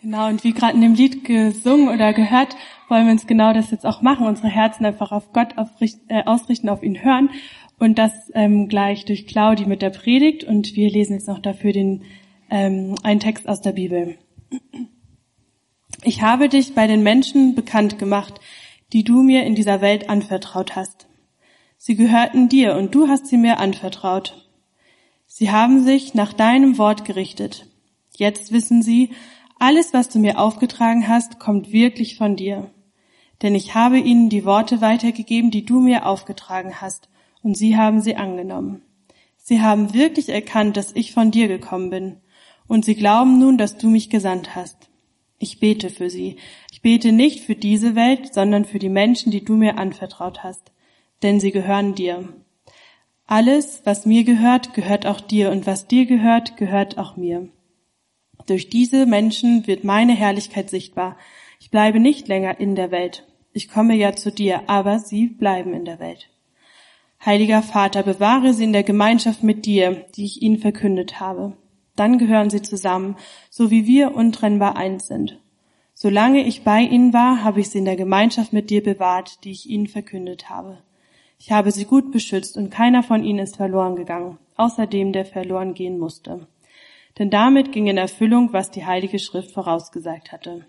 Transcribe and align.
Genau, 0.00 0.28
und 0.28 0.44
wie 0.44 0.52
gerade 0.52 0.74
in 0.74 0.80
dem 0.80 0.94
Lied 0.94 1.24
gesungen 1.24 1.88
oder 1.88 2.12
gehört, 2.12 2.54
wollen 2.88 3.06
wir 3.06 3.12
uns 3.12 3.26
genau 3.26 3.52
das 3.52 3.72
jetzt 3.72 3.84
auch 3.84 4.00
machen, 4.00 4.26
unsere 4.26 4.48
Herzen 4.48 4.86
einfach 4.86 5.10
auf 5.10 5.32
Gott 5.32 5.54
äh, 6.08 6.22
ausrichten, 6.24 6.68
auf 6.68 6.84
ihn 6.84 7.02
hören 7.02 7.30
und 7.80 7.98
das 7.98 8.12
ähm, 8.34 8.68
gleich 8.68 9.04
durch 9.06 9.26
Claudi 9.26 9.66
mit 9.66 9.82
der 9.82 9.90
Predigt 9.90 10.44
und 10.44 10.76
wir 10.76 10.88
lesen 10.88 11.14
jetzt 11.14 11.26
noch 11.26 11.40
dafür 11.40 11.72
den 11.72 12.04
ähm, 12.48 12.94
einen 13.02 13.18
Text 13.18 13.48
aus 13.48 13.60
der 13.60 13.72
Bibel. 13.72 14.16
Ich 16.04 16.22
habe 16.22 16.48
dich 16.48 16.74
bei 16.74 16.86
den 16.86 17.02
Menschen 17.02 17.56
bekannt 17.56 17.98
gemacht, 17.98 18.40
die 18.92 19.02
du 19.02 19.22
mir 19.22 19.44
in 19.44 19.56
dieser 19.56 19.80
Welt 19.80 20.08
anvertraut 20.08 20.76
hast. 20.76 21.08
Sie 21.76 21.96
gehörten 21.96 22.48
dir 22.48 22.76
und 22.76 22.94
du 22.94 23.08
hast 23.08 23.26
sie 23.26 23.36
mir 23.36 23.58
anvertraut. 23.58 24.46
Sie 25.26 25.50
haben 25.50 25.82
sich 25.82 26.14
nach 26.14 26.32
deinem 26.32 26.78
Wort 26.78 27.04
gerichtet. 27.04 27.66
Jetzt 28.16 28.52
wissen 28.52 28.82
sie, 28.82 29.10
alles, 29.58 29.92
was 29.92 30.08
du 30.08 30.18
mir 30.18 30.38
aufgetragen 30.38 31.08
hast, 31.08 31.38
kommt 31.38 31.72
wirklich 31.72 32.16
von 32.16 32.36
dir. 32.36 32.70
Denn 33.42 33.54
ich 33.54 33.74
habe 33.74 33.98
ihnen 33.98 34.28
die 34.28 34.44
Worte 34.44 34.80
weitergegeben, 34.80 35.50
die 35.50 35.64
du 35.64 35.80
mir 35.80 36.06
aufgetragen 36.06 36.80
hast, 36.80 37.08
und 37.42 37.56
sie 37.56 37.76
haben 37.76 38.00
sie 38.00 38.16
angenommen. 38.16 38.82
Sie 39.36 39.60
haben 39.60 39.94
wirklich 39.94 40.28
erkannt, 40.28 40.76
dass 40.76 40.94
ich 40.94 41.12
von 41.12 41.30
dir 41.30 41.48
gekommen 41.48 41.90
bin, 41.90 42.16
und 42.66 42.84
sie 42.84 42.94
glauben 42.94 43.38
nun, 43.38 43.56
dass 43.56 43.78
du 43.78 43.88
mich 43.88 44.10
gesandt 44.10 44.54
hast. 44.54 44.90
Ich 45.38 45.60
bete 45.60 45.88
für 45.88 46.10
sie. 46.10 46.36
Ich 46.72 46.82
bete 46.82 47.12
nicht 47.12 47.40
für 47.40 47.54
diese 47.54 47.94
Welt, 47.94 48.34
sondern 48.34 48.64
für 48.64 48.78
die 48.78 48.88
Menschen, 48.88 49.30
die 49.30 49.44
du 49.44 49.54
mir 49.54 49.78
anvertraut 49.78 50.42
hast, 50.42 50.72
denn 51.22 51.40
sie 51.40 51.52
gehören 51.52 51.94
dir. 51.94 52.28
Alles, 53.26 53.82
was 53.84 54.06
mir 54.06 54.24
gehört, 54.24 54.74
gehört 54.74 55.06
auch 55.06 55.20
dir, 55.20 55.50
und 55.50 55.66
was 55.66 55.86
dir 55.86 56.06
gehört, 56.06 56.56
gehört 56.56 56.98
auch 56.98 57.16
mir. 57.16 57.48
Durch 58.46 58.70
diese 58.70 59.06
Menschen 59.06 59.66
wird 59.66 59.84
meine 59.84 60.14
Herrlichkeit 60.14 60.70
sichtbar. 60.70 61.16
Ich 61.60 61.70
bleibe 61.70 62.00
nicht 62.00 62.28
länger 62.28 62.58
in 62.60 62.74
der 62.74 62.90
Welt. 62.90 63.26
Ich 63.52 63.68
komme 63.68 63.94
ja 63.94 64.14
zu 64.14 64.30
dir, 64.30 64.68
aber 64.68 64.98
sie 64.98 65.26
bleiben 65.26 65.74
in 65.74 65.84
der 65.84 65.98
Welt. 65.98 66.30
Heiliger 67.24 67.62
Vater, 67.62 68.04
bewahre 68.04 68.54
sie 68.54 68.64
in 68.64 68.72
der 68.72 68.84
Gemeinschaft 68.84 69.42
mit 69.42 69.66
dir, 69.66 70.06
die 70.14 70.24
ich 70.24 70.40
ihnen 70.40 70.58
verkündet 70.58 71.18
habe. 71.18 71.56
Dann 71.96 72.18
gehören 72.18 72.48
sie 72.48 72.62
zusammen, 72.62 73.16
so 73.50 73.72
wie 73.72 73.86
wir 73.86 74.14
untrennbar 74.14 74.76
eins 74.76 75.08
sind. 75.08 75.40
Solange 75.94 76.46
ich 76.46 76.62
bei 76.62 76.82
ihnen 76.82 77.12
war, 77.12 77.42
habe 77.42 77.58
ich 77.58 77.70
sie 77.70 77.78
in 77.78 77.84
der 77.84 77.96
Gemeinschaft 77.96 78.52
mit 78.52 78.70
dir 78.70 78.84
bewahrt, 78.84 79.42
die 79.42 79.50
ich 79.50 79.68
ihnen 79.68 79.88
verkündet 79.88 80.48
habe. 80.48 80.78
Ich 81.40 81.50
habe 81.50 81.72
sie 81.72 81.86
gut 81.86 82.12
beschützt 82.12 82.56
und 82.56 82.70
keiner 82.70 83.02
von 83.02 83.24
ihnen 83.24 83.40
ist 83.40 83.56
verloren 83.56 83.96
gegangen, 83.96 84.38
außer 84.56 84.86
dem, 84.86 85.12
der 85.12 85.24
verloren 85.24 85.74
gehen 85.74 85.98
musste 85.98 86.46
denn 87.18 87.30
damit 87.30 87.72
ging 87.72 87.86
in 87.86 87.96
Erfüllung, 87.96 88.52
was 88.52 88.70
die 88.70 88.86
Heilige 88.86 89.18
Schrift 89.18 89.52
vorausgesagt 89.52 90.32
hatte. 90.32 90.66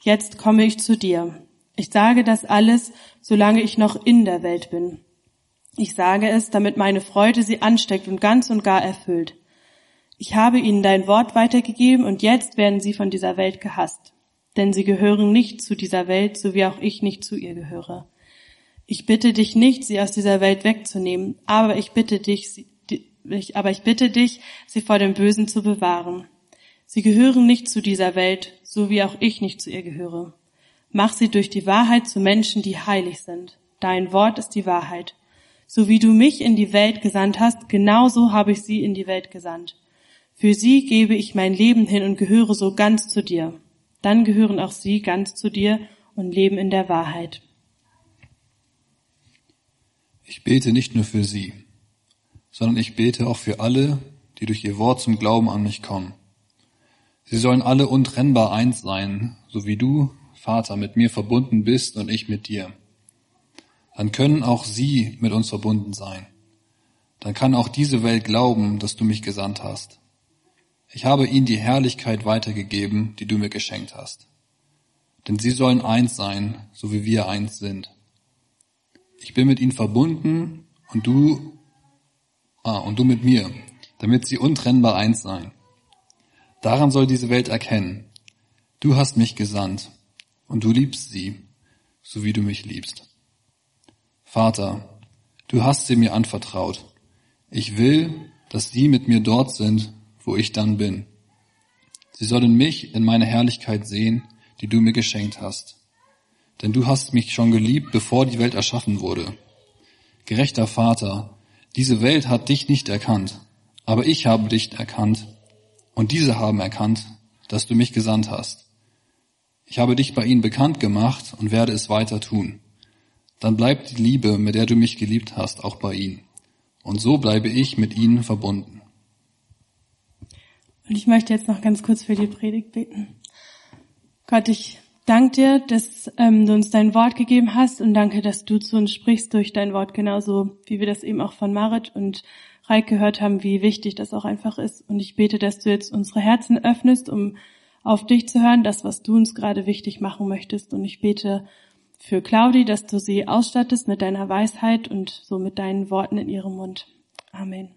Jetzt 0.00 0.38
komme 0.38 0.64
ich 0.64 0.78
zu 0.78 0.96
dir. 0.96 1.42
Ich 1.76 1.90
sage 1.90 2.24
das 2.24 2.44
alles, 2.44 2.92
solange 3.20 3.62
ich 3.62 3.78
noch 3.78 4.04
in 4.04 4.24
der 4.24 4.42
Welt 4.42 4.70
bin. 4.70 5.00
Ich 5.76 5.94
sage 5.94 6.28
es, 6.28 6.50
damit 6.50 6.76
meine 6.76 7.00
Freude 7.00 7.42
sie 7.42 7.62
ansteckt 7.62 8.08
und 8.08 8.20
ganz 8.20 8.50
und 8.50 8.64
gar 8.64 8.82
erfüllt. 8.82 9.36
Ich 10.18 10.34
habe 10.34 10.58
ihnen 10.58 10.82
dein 10.82 11.06
Wort 11.06 11.36
weitergegeben 11.36 12.04
und 12.04 12.22
jetzt 12.22 12.56
werden 12.56 12.80
sie 12.80 12.92
von 12.92 13.10
dieser 13.10 13.36
Welt 13.36 13.60
gehasst. 13.60 14.12
Denn 14.56 14.72
sie 14.72 14.82
gehören 14.82 15.30
nicht 15.30 15.62
zu 15.62 15.76
dieser 15.76 16.08
Welt, 16.08 16.36
so 16.36 16.52
wie 16.52 16.64
auch 16.64 16.80
ich 16.80 17.02
nicht 17.02 17.22
zu 17.22 17.36
ihr 17.36 17.54
gehöre. 17.54 18.08
Ich 18.86 19.06
bitte 19.06 19.32
dich 19.32 19.54
nicht, 19.54 19.84
sie 19.84 20.00
aus 20.00 20.10
dieser 20.10 20.40
Welt 20.40 20.64
wegzunehmen, 20.64 21.38
aber 21.46 21.76
ich 21.76 21.92
bitte 21.92 22.18
dich, 22.18 22.66
ich, 23.32 23.56
aber 23.56 23.70
ich 23.70 23.82
bitte 23.82 24.10
dich, 24.10 24.40
sie 24.66 24.80
vor 24.80 24.98
dem 24.98 25.14
Bösen 25.14 25.48
zu 25.48 25.62
bewahren. 25.62 26.26
Sie 26.86 27.02
gehören 27.02 27.46
nicht 27.46 27.68
zu 27.68 27.82
dieser 27.82 28.14
Welt, 28.14 28.54
so 28.62 28.88
wie 28.90 29.02
auch 29.02 29.16
ich 29.20 29.40
nicht 29.40 29.60
zu 29.60 29.70
ihr 29.70 29.82
gehöre. 29.82 30.34
Mach 30.90 31.12
sie 31.12 31.28
durch 31.28 31.50
die 31.50 31.66
Wahrheit 31.66 32.08
zu 32.08 32.18
Menschen, 32.18 32.62
die 32.62 32.78
heilig 32.78 33.20
sind. 33.20 33.58
Dein 33.80 34.12
Wort 34.12 34.38
ist 34.38 34.50
die 34.50 34.66
Wahrheit. 34.66 35.14
So 35.66 35.86
wie 35.86 35.98
du 35.98 36.08
mich 36.12 36.40
in 36.40 36.56
die 36.56 36.72
Welt 36.72 37.02
gesandt 37.02 37.40
hast, 37.40 37.68
genauso 37.68 38.32
habe 38.32 38.52
ich 38.52 38.62
sie 38.62 38.82
in 38.82 38.94
die 38.94 39.06
Welt 39.06 39.30
gesandt. 39.30 39.76
Für 40.34 40.54
sie 40.54 40.86
gebe 40.86 41.14
ich 41.14 41.34
mein 41.34 41.52
Leben 41.52 41.86
hin 41.86 42.04
und 42.04 42.16
gehöre 42.16 42.54
so 42.54 42.74
ganz 42.74 43.08
zu 43.08 43.22
dir. 43.22 43.60
Dann 44.00 44.24
gehören 44.24 44.60
auch 44.60 44.70
sie 44.70 45.02
ganz 45.02 45.34
zu 45.34 45.50
dir 45.50 45.80
und 46.14 46.34
leben 46.34 46.56
in 46.56 46.70
der 46.70 46.88
Wahrheit. 46.88 47.42
Ich 50.24 50.44
bete 50.44 50.72
nicht 50.72 50.94
nur 50.94 51.04
für 51.04 51.24
sie, 51.24 51.52
sondern 52.58 52.76
ich 52.76 52.96
bete 52.96 53.28
auch 53.28 53.36
für 53.36 53.60
alle, 53.60 53.98
die 54.40 54.46
durch 54.46 54.64
ihr 54.64 54.78
Wort 54.78 55.00
zum 55.00 55.20
Glauben 55.20 55.48
an 55.48 55.62
mich 55.62 55.80
kommen. 55.80 56.14
Sie 57.24 57.36
sollen 57.36 57.62
alle 57.62 57.86
untrennbar 57.86 58.50
eins 58.50 58.80
sein, 58.80 59.36
so 59.46 59.64
wie 59.64 59.76
du, 59.76 60.10
Vater, 60.34 60.74
mit 60.74 60.96
mir 60.96 61.08
verbunden 61.08 61.62
bist 61.62 61.96
und 61.96 62.10
ich 62.10 62.28
mit 62.28 62.48
dir. 62.48 62.72
Dann 63.96 64.10
können 64.10 64.42
auch 64.42 64.64
sie 64.64 65.18
mit 65.20 65.30
uns 65.30 65.50
verbunden 65.50 65.92
sein. 65.92 66.26
Dann 67.20 67.32
kann 67.32 67.54
auch 67.54 67.68
diese 67.68 68.02
Welt 68.02 68.24
glauben, 68.24 68.80
dass 68.80 68.96
du 68.96 69.04
mich 69.04 69.22
gesandt 69.22 69.62
hast. 69.62 70.00
Ich 70.90 71.04
habe 71.04 71.28
ihnen 71.28 71.46
die 71.46 71.58
Herrlichkeit 71.58 72.24
weitergegeben, 72.24 73.14
die 73.20 73.26
du 73.26 73.38
mir 73.38 73.50
geschenkt 73.50 73.94
hast. 73.94 74.26
Denn 75.28 75.38
sie 75.38 75.52
sollen 75.52 75.80
eins 75.80 76.16
sein, 76.16 76.66
so 76.72 76.90
wie 76.90 77.04
wir 77.04 77.28
eins 77.28 77.58
sind. 77.58 77.94
Ich 79.18 79.32
bin 79.32 79.46
mit 79.46 79.60
ihnen 79.60 79.70
verbunden 79.70 80.66
und 80.92 81.06
du 81.06 81.57
Und 82.76 82.98
du 82.98 83.04
mit 83.04 83.24
mir, 83.24 83.50
damit 83.98 84.26
sie 84.26 84.38
untrennbar 84.38 84.94
eins 84.94 85.22
seien. 85.22 85.52
Daran 86.62 86.90
soll 86.90 87.06
diese 87.06 87.28
Welt 87.28 87.48
erkennen. 87.48 88.10
Du 88.80 88.96
hast 88.96 89.16
mich 89.16 89.36
gesandt 89.36 89.90
und 90.46 90.64
du 90.64 90.70
liebst 90.70 91.10
sie, 91.10 91.36
so 92.02 92.24
wie 92.24 92.32
du 92.32 92.42
mich 92.42 92.64
liebst. 92.64 93.08
Vater, 94.24 95.00
du 95.48 95.62
hast 95.62 95.86
sie 95.86 95.96
mir 95.96 96.12
anvertraut. 96.14 96.84
Ich 97.50 97.76
will, 97.76 98.30
dass 98.50 98.70
sie 98.70 98.88
mit 98.88 99.08
mir 99.08 99.20
dort 99.20 99.54
sind, 99.54 99.92
wo 100.20 100.36
ich 100.36 100.52
dann 100.52 100.76
bin. 100.76 101.06
Sie 102.12 102.24
sollen 102.24 102.54
mich 102.54 102.94
in 102.94 103.04
meine 103.04 103.26
Herrlichkeit 103.26 103.86
sehen, 103.86 104.24
die 104.60 104.66
du 104.66 104.80
mir 104.80 104.92
geschenkt 104.92 105.40
hast. 105.40 105.76
Denn 106.62 106.72
du 106.72 106.86
hast 106.86 107.14
mich 107.14 107.32
schon 107.32 107.52
geliebt, 107.52 107.92
bevor 107.92 108.26
die 108.26 108.38
Welt 108.38 108.54
erschaffen 108.54 109.00
wurde. 109.00 109.36
Gerechter 110.24 110.66
Vater, 110.66 111.37
diese 111.76 112.00
Welt 112.00 112.28
hat 112.28 112.48
dich 112.48 112.68
nicht 112.68 112.88
erkannt, 112.88 113.40
aber 113.84 114.06
ich 114.06 114.26
habe 114.26 114.48
dich 114.48 114.72
erkannt 114.78 115.26
und 115.94 116.12
diese 116.12 116.38
haben 116.38 116.60
erkannt, 116.60 117.06
dass 117.48 117.66
du 117.66 117.74
mich 117.74 117.92
gesandt 117.92 118.30
hast. 118.30 118.66
Ich 119.64 119.78
habe 119.78 119.96
dich 119.96 120.14
bei 120.14 120.24
ihnen 120.24 120.40
bekannt 120.40 120.80
gemacht 120.80 121.34
und 121.38 121.50
werde 121.50 121.72
es 121.72 121.88
weiter 121.88 122.20
tun. 122.20 122.60
Dann 123.40 123.56
bleibt 123.56 123.90
die 123.90 124.02
Liebe, 124.02 124.38
mit 124.38 124.54
der 124.54 124.66
du 124.66 124.76
mich 124.76 124.96
geliebt 124.96 125.36
hast, 125.36 125.62
auch 125.62 125.76
bei 125.76 125.94
ihnen. 125.94 126.20
Und 126.82 127.00
so 127.00 127.18
bleibe 127.18 127.48
ich 127.48 127.78
mit 127.78 127.96
ihnen 127.96 128.22
verbunden. 128.22 128.80
Und 130.88 130.96
ich 130.96 131.06
möchte 131.06 131.34
jetzt 131.34 131.48
noch 131.48 131.60
ganz 131.60 131.82
kurz 131.82 132.02
für 132.02 132.14
die 132.14 132.26
Predigt 132.26 132.72
beten. 132.72 133.20
Gott, 134.26 134.48
ich 134.48 134.78
danke 135.08 135.30
dir, 135.36 135.58
dass 135.60 136.10
ähm, 136.18 136.46
du 136.46 136.52
uns 136.52 136.70
dein 136.70 136.94
Wort 136.94 137.16
gegeben 137.16 137.54
hast 137.54 137.80
und 137.80 137.94
danke, 137.94 138.20
dass 138.20 138.44
du 138.44 138.58
zu 138.58 138.76
uns 138.76 138.92
sprichst 138.92 139.32
durch 139.32 139.52
dein 139.52 139.72
Wort, 139.72 139.94
genauso 139.94 140.58
wie 140.66 140.80
wir 140.80 140.86
das 140.86 141.02
eben 141.02 141.20
auch 141.20 141.32
von 141.32 141.52
Marit 141.52 141.92
und 141.94 142.22
Reik 142.64 142.86
gehört 142.86 143.20
haben, 143.20 143.42
wie 143.42 143.62
wichtig 143.62 143.94
das 143.94 144.12
auch 144.12 144.26
einfach 144.26 144.58
ist. 144.58 144.88
Und 144.88 145.00
ich 145.00 145.16
bete, 145.16 145.38
dass 145.38 145.58
du 145.58 145.70
jetzt 145.70 145.92
unsere 145.92 146.20
Herzen 146.20 146.62
öffnest, 146.62 147.08
um 147.08 147.36
auf 147.82 148.04
dich 148.04 148.28
zu 148.28 148.42
hören, 148.42 148.62
das, 148.62 148.84
was 148.84 149.02
du 149.02 149.16
uns 149.16 149.34
gerade 149.34 149.64
wichtig 149.64 150.00
machen 150.00 150.28
möchtest. 150.28 150.74
Und 150.74 150.84
ich 150.84 151.00
bete 151.00 151.48
für 151.98 152.20
Claudi, 152.20 152.66
dass 152.66 152.86
du 152.86 153.00
sie 153.00 153.26
ausstattest 153.26 153.88
mit 153.88 154.02
deiner 154.02 154.28
Weisheit 154.28 154.88
und 154.88 155.08
so 155.24 155.38
mit 155.38 155.58
deinen 155.58 155.90
Worten 155.90 156.18
in 156.18 156.28
ihrem 156.28 156.56
Mund. 156.56 156.86
Amen. 157.32 157.74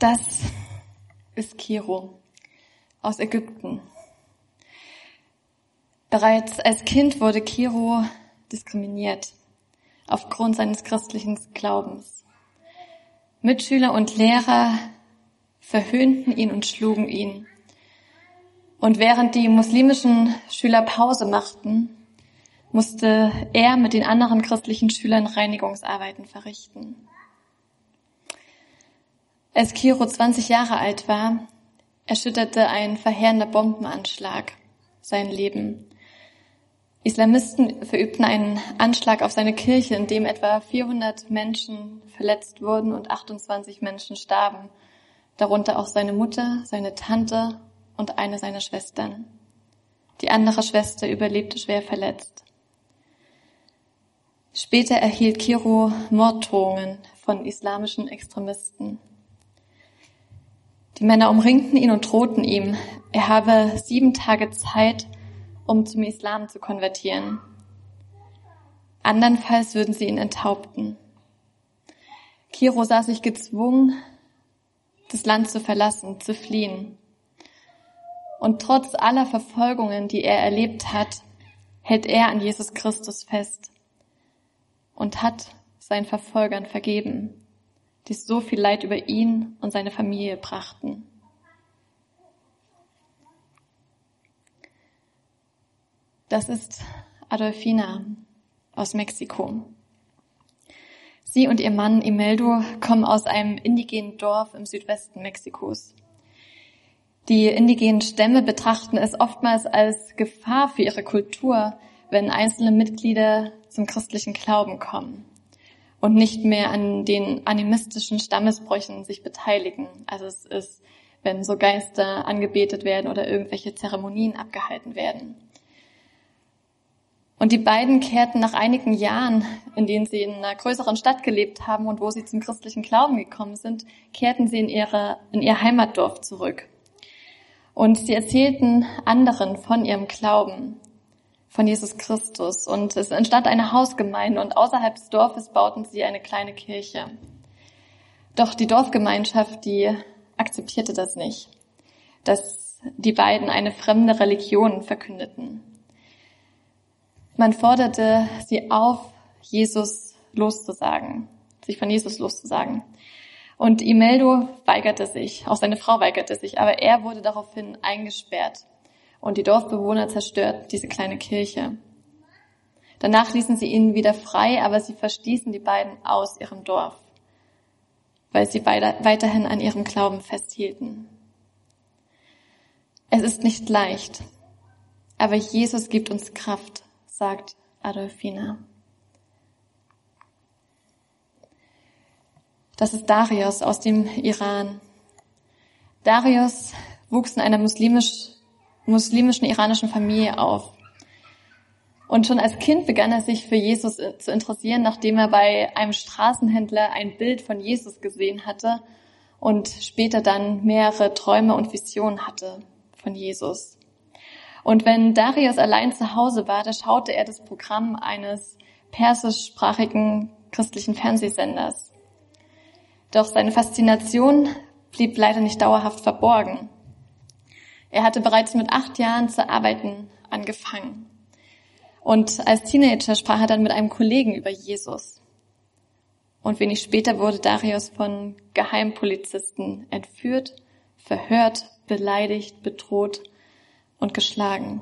Das 0.00 0.40
ist 1.36 1.56
Kiro 1.56 2.18
aus 3.00 3.20
Ägypten. 3.20 3.80
Bereits 6.10 6.58
als 6.60 6.84
Kind 6.84 7.20
wurde 7.20 7.40
Kiro 7.40 8.02
diskriminiert 8.50 9.32
aufgrund 10.06 10.56
seines 10.56 10.84
christlichen 10.84 11.38
Glaubens. 11.52 12.24
Mitschüler 13.42 13.92
und 13.92 14.16
Lehrer 14.16 14.78
verhöhnten 15.60 16.34
ihn 16.34 16.50
und 16.50 16.64
schlugen 16.64 17.08
ihn. 17.08 17.46
Und 18.80 18.98
während 18.98 19.34
die 19.34 19.48
muslimischen 19.48 20.34
Schüler 20.48 20.82
Pause 20.82 21.26
machten, 21.26 21.90
musste 22.72 23.32
er 23.52 23.76
mit 23.76 23.92
den 23.92 24.04
anderen 24.04 24.42
christlichen 24.42 24.90
Schülern 24.90 25.26
Reinigungsarbeiten 25.26 26.24
verrichten. 26.24 26.96
Als 29.54 29.74
Kiro 29.74 30.06
20 30.06 30.48
Jahre 30.48 30.78
alt 30.78 31.08
war, 31.08 31.48
erschütterte 32.06 32.68
ein 32.68 32.96
verheerender 32.96 33.46
Bombenanschlag 33.46 34.52
sein 35.00 35.30
Leben. 35.30 35.84
Islamisten 37.04 37.84
verübten 37.84 38.24
einen 38.24 38.60
Anschlag 38.78 39.22
auf 39.22 39.32
seine 39.32 39.54
Kirche, 39.54 39.94
in 39.94 40.06
dem 40.06 40.26
etwa 40.26 40.60
400 40.60 41.30
Menschen 41.30 42.02
verletzt 42.16 42.60
wurden 42.60 42.92
und 42.92 43.10
28 43.10 43.80
Menschen 43.82 44.16
starben, 44.16 44.68
darunter 45.36 45.78
auch 45.78 45.86
seine 45.86 46.12
Mutter, 46.12 46.62
seine 46.64 46.94
Tante 46.94 47.60
und 47.96 48.18
eine 48.18 48.38
seiner 48.38 48.60
Schwestern. 48.60 49.24
Die 50.20 50.30
andere 50.30 50.62
Schwester 50.62 51.08
überlebte 51.08 51.58
schwer 51.58 51.82
verletzt. 51.82 52.44
Später 54.52 54.96
erhielt 54.96 55.38
Kiro 55.38 55.92
Morddrohungen 56.10 56.98
von 57.14 57.46
islamischen 57.46 58.08
Extremisten. 58.08 58.98
Die 60.98 61.04
Männer 61.04 61.30
umringten 61.30 61.76
ihn 61.76 61.92
und 61.92 62.10
drohten 62.10 62.42
ihm, 62.42 62.76
er 63.12 63.28
habe 63.28 63.78
sieben 63.78 64.14
Tage 64.14 64.50
Zeit, 64.50 65.06
um 65.68 65.84
zum 65.84 66.02
Islam 66.02 66.48
zu 66.48 66.58
konvertieren. 66.58 67.38
Andernfalls 69.02 69.74
würden 69.74 69.94
sie 69.94 70.06
ihn 70.06 70.18
enthaupten. 70.18 70.96
Kiro 72.52 72.84
sah 72.84 73.02
sich 73.02 73.20
gezwungen, 73.20 73.92
das 75.12 75.26
Land 75.26 75.50
zu 75.50 75.60
verlassen, 75.60 76.20
zu 76.20 76.34
fliehen. 76.34 76.96
Und 78.40 78.62
trotz 78.62 78.94
aller 78.94 79.26
Verfolgungen, 79.26 80.08
die 80.08 80.24
er 80.24 80.38
erlebt 80.38 80.92
hat, 80.92 81.22
hält 81.82 82.06
er 82.06 82.28
an 82.28 82.40
Jesus 82.40 82.72
Christus 82.72 83.24
fest 83.24 83.70
und 84.94 85.22
hat 85.22 85.48
seinen 85.78 86.06
Verfolgern 86.06 86.64
vergeben, 86.64 87.46
die 88.08 88.14
so 88.14 88.40
viel 88.40 88.60
Leid 88.60 88.84
über 88.84 89.08
ihn 89.08 89.56
und 89.60 89.70
seine 89.70 89.90
Familie 89.90 90.38
brachten. 90.38 91.07
Das 96.28 96.50
ist 96.50 96.82
Adolfina 97.30 98.04
aus 98.72 98.92
Mexiko. 98.92 99.62
Sie 101.24 101.48
und 101.48 101.58
ihr 101.58 101.70
Mann 101.70 102.02
Imeldo 102.02 102.62
kommen 102.80 103.06
aus 103.06 103.24
einem 103.24 103.56
indigenen 103.56 104.18
Dorf 104.18 104.52
im 104.52 104.66
Südwesten 104.66 105.22
Mexikos. 105.22 105.94
Die 107.30 107.46
indigenen 107.46 108.02
Stämme 108.02 108.42
betrachten 108.42 108.98
es 108.98 109.18
oftmals 109.18 109.64
als 109.64 110.16
Gefahr 110.16 110.68
für 110.68 110.82
ihre 110.82 111.02
Kultur, 111.02 111.78
wenn 112.10 112.30
einzelne 112.30 112.72
Mitglieder 112.72 113.52
zum 113.70 113.86
christlichen 113.86 114.34
Glauben 114.34 114.78
kommen 114.78 115.24
und 115.98 116.14
nicht 116.14 116.44
mehr 116.44 116.70
an 116.70 117.06
den 117.06 117.46
animistischen 117.46 118.18
Stammesbräuchen 118.18 119.04
sich 119.04 119.22
beteiligen. 119.22 119.88
Also 120.06 120.26
es 120.26 120.44
ist, 120.44 120.82
wenn 121.22 121.42
so 121.42 121.56
Geister 121.56 122.26
angebetet 122.26 122.84
werden 122.84 123.10
oder 123.10 123.26
irgendwelche 123.26 123.74
Zeremonien 123.74 124.36
abgehalten 124.36 124.94
werden. 124.94 125.47
Und 127.38 127.52
die 127.52 127.58
beiden 127.58 128.00
kehrten 128.00 128.40
nach 128.40 128.52
einigen 128.52 128.92
Jahren, 128.92 129.44
in 129.76 129.86
denen 129.86 130.06
sie 130.06 130.22
in 130.22 130.34
einer 130.34 130.56
größeren 130.56 130.96
Stadt 130.96 131.22
gelebt 131.22 131.66
haben 131.66 131.86
und 131.86 132.00
wo 132.00 132.10
sie 132.10 132.24
zum 132.24 132.40
christlichen 132.40 132.82
Glauben 132.82 133.16
gekommen 133.16 133.54
sind, 133.54 133.84
kehrten 134.12 134.48
sie 134.48 134.58
in, 134.58 134.68
ihre, 134.68 135.18
in 135.30 135.40
ihr 135.40 135.62
Heimatdorf 135.62 136.20
zurück. 136.20 136.68
Und 137.74 137.96
sie 137.96 138.14
erzählten 138.14 138.84
anderen 139.04 139.56
von 139.56 139.84
ihrem 139.84 140.08
Glauben, 140.08 140.80
von 141.48 141.68
Jesus 141.68 141.96
Christus. 141.96 142.66
Und 142.66 142.96
es 142.96 143.12
entstand 143.12 143.46
eine 143.46 143.70
Hausgemeinde 143.70 144.40
und 144.40 144.56
außerhalb 144.56 144.96
des 144.96 145.10
Dorfes 145.10 145.50
bauten 145.50 145.84
sie 145.84 146.02
eine 146.02 146.20
kleine 146.20 146.54
Kirche. 146.54 147.06
Doch 148.34 148.54
die 148.54 148.66
Dorfgemeinschaft, 148.66 149.64
die 149.64 149.96
akzeptierte 150.36 150.92
das 150.92 151.14
nicht, 151.14 151.48
dass 152.24 152.80
die 152.96 153.12
beiden 153.12 153.48
eine 153.48 153.70
fremde 153.70 154.18
Religion 154.18 154.82
verkündeten. 154.82 155.67
Man 157.38 157.52
forderte 157.52 158.28
sie 158.48 158.68
auf, 158.68 159.12
Jesus 159.42 160.16
loszusagen, 160.32 161.28
sich 161.64 161.78
von 161.78 161.88
Jesus 161.88 162.18
loszusagen. 162.18 162.82
Und 163.56 163.80
Imeldo 163.80 164.48
weigerte 164.64 165.06
sich, 165.06 165.46
auch 165.46 165.54
seine 165.54 165.76
Frau 165.76 166.00
weigerte 166.00 166.34
sich, 166.34 166.58
aber 166.58 166.82
er 166.82 167.04
wurde 167.04 167.22
daraufhin 167.22 167.78
eingesperrt 167.80 168.66
und 169.20 169.38
die 169.38 169.44
Dorfbewohner 169.44 170.08
zerstörten 170.08 170.66
diese 170.66 170.88
kleine 170.88 171.16
Kirche. 171.16 171.78
Danach 172.98 173.32
ließen 173.32 173.56
sie 173.56 173.66
ihn 173.66 173.94
wieder 173.94 174.14
frei, 174.14 174.60
aber 174.60 174.80
sie 174.80 174.94
verstießen 174.94 175.52
die 175.52 175.60
beiden 175.60 175.92
aus 176.04 176.40
ihrem 176.40 176.64
Dorf, 176.64 176.96
weil 178.32 178.50
sie 178.50 178.66
weiterhin 178.66 179.46
an 179.46 179.60
ihrem 179.60 179.84
Glauben 179.84 180.22
festhielten. 180.22 181.08
Es 183.10 183.22
ist 183.22 183.44
nicht 183.44 183.68
leicht, 183.68 184.24
aber 185.18 185.36
Jesus 185.36 185.88
gibt 185.88 186.10
uns 186.10 186.34
Kraft, 186.34 186.82
sagt 187.18 187.56
Adolfina. 187.82 188.58
Das 192.76 192.94
ist 192.94 193.06
Darius 193.06 193.60
aus 193.60 193.80
dem 193.80 194.06
Iran. 194.06 194.80
Darius 196.04 196.72
wuchs 197.10 197.32
in 197.32 197.42
einer 197.42 197.58
muslimisch, 197.58 198.28
muslimischen 198.86 199.48
iranischen 199.48 199.88
Familie 199.88 200.38
auf. 200.38 200.72
Und 202.06 202.28
schon 202.28 202.38
als 202.38 202.56
Kind 202.60 202.86
begann 202.86 203.10
er 203.10 203.22
sich 203.22 203.46
für 203.48 203.56
Jesus 203.56 203.96
zu 203.96 204.30
interessieren, 204.30 204.82
nachdem 204.82 205.18
er 205.18 205.26
bei 205.26 205.76
einem 205.76 205.92
Straßenhändler 205.92 206.92
ein 206.92 207.18
Bild 207.18 207.40
von 207.40 207.58
Jesus 207.58 208.00
gesehen 208.00 208.46
hatte 208.46 208.80
und 209.40 209.68
später 209.68 210.20
dann 210.20 210.64
mehrere 210.64 211.14
Träume 211.14 211.56
und 211.56 211.72
Visionen 211.72 212.28
hatte 212.28 212.60
von 213.02 213.16
Jesus. 213.16 213.77
Und 214.68 214.84
wenn 214.84 215.14
Darius 215.14 215.56
allein 215.56 215.92
zu 215.92 216.14
Hause 216.14 216.46
war, 216.46 216.62
da 216.62 216.74
schaute 216.74 217.14
er 217.14 217.24
das 217.24 217.42
Programm 217.42 217.96
eines 217.96 218.58
persischsprachigen 218.90 220.30
christlichen 220.50 220.94
Fernsehsenders. 220.94 221.90
Doch 223.10 223.24
seine 223.24 223.50
Faszination 223.50 224.50
blieb 224.90 225.16
leider 225.16 225.40
nicht 225.40 225.62
dauerhaft 225.62 226.00
verborgen. 226.00 226.68
Er 227.88 228.02
hatte 228.02 228.20
bereits 228.20 228.52
mit 228.52 228.68
acht 228.68 228.98
Jahren 228.98 229.30
zu 229.30 229.48
arbeiten 229.48 230.10
angefangen. 230.28 231.08
Und 232.02 232.46
als 232.46 232.64
Teenager 232.64 233.14
sprach 233.14 233.40
er 233.40 233.46
dann 233.46 233.62
mit 233.62 233.72
einem 233.72 233.88
Kollegen 233.88 234.34
über 234.34 234.50
Jesus. 234.50 235.22
Und 236.42 236.60
wenig 236.60 236.82
später 236.82 237.18
wurde 237.18 237.38
Darius 237.38 237.88
von 237.88 238.36
Geheimpolizisten 238.52 239.86
entführt, 239.88 240.56
verhört, 240.98 241.70
beleidigt, 241.86 242.62
bedroht 242.62 243.22
und 243.98 244.14
geschlagen. 244.14 244.80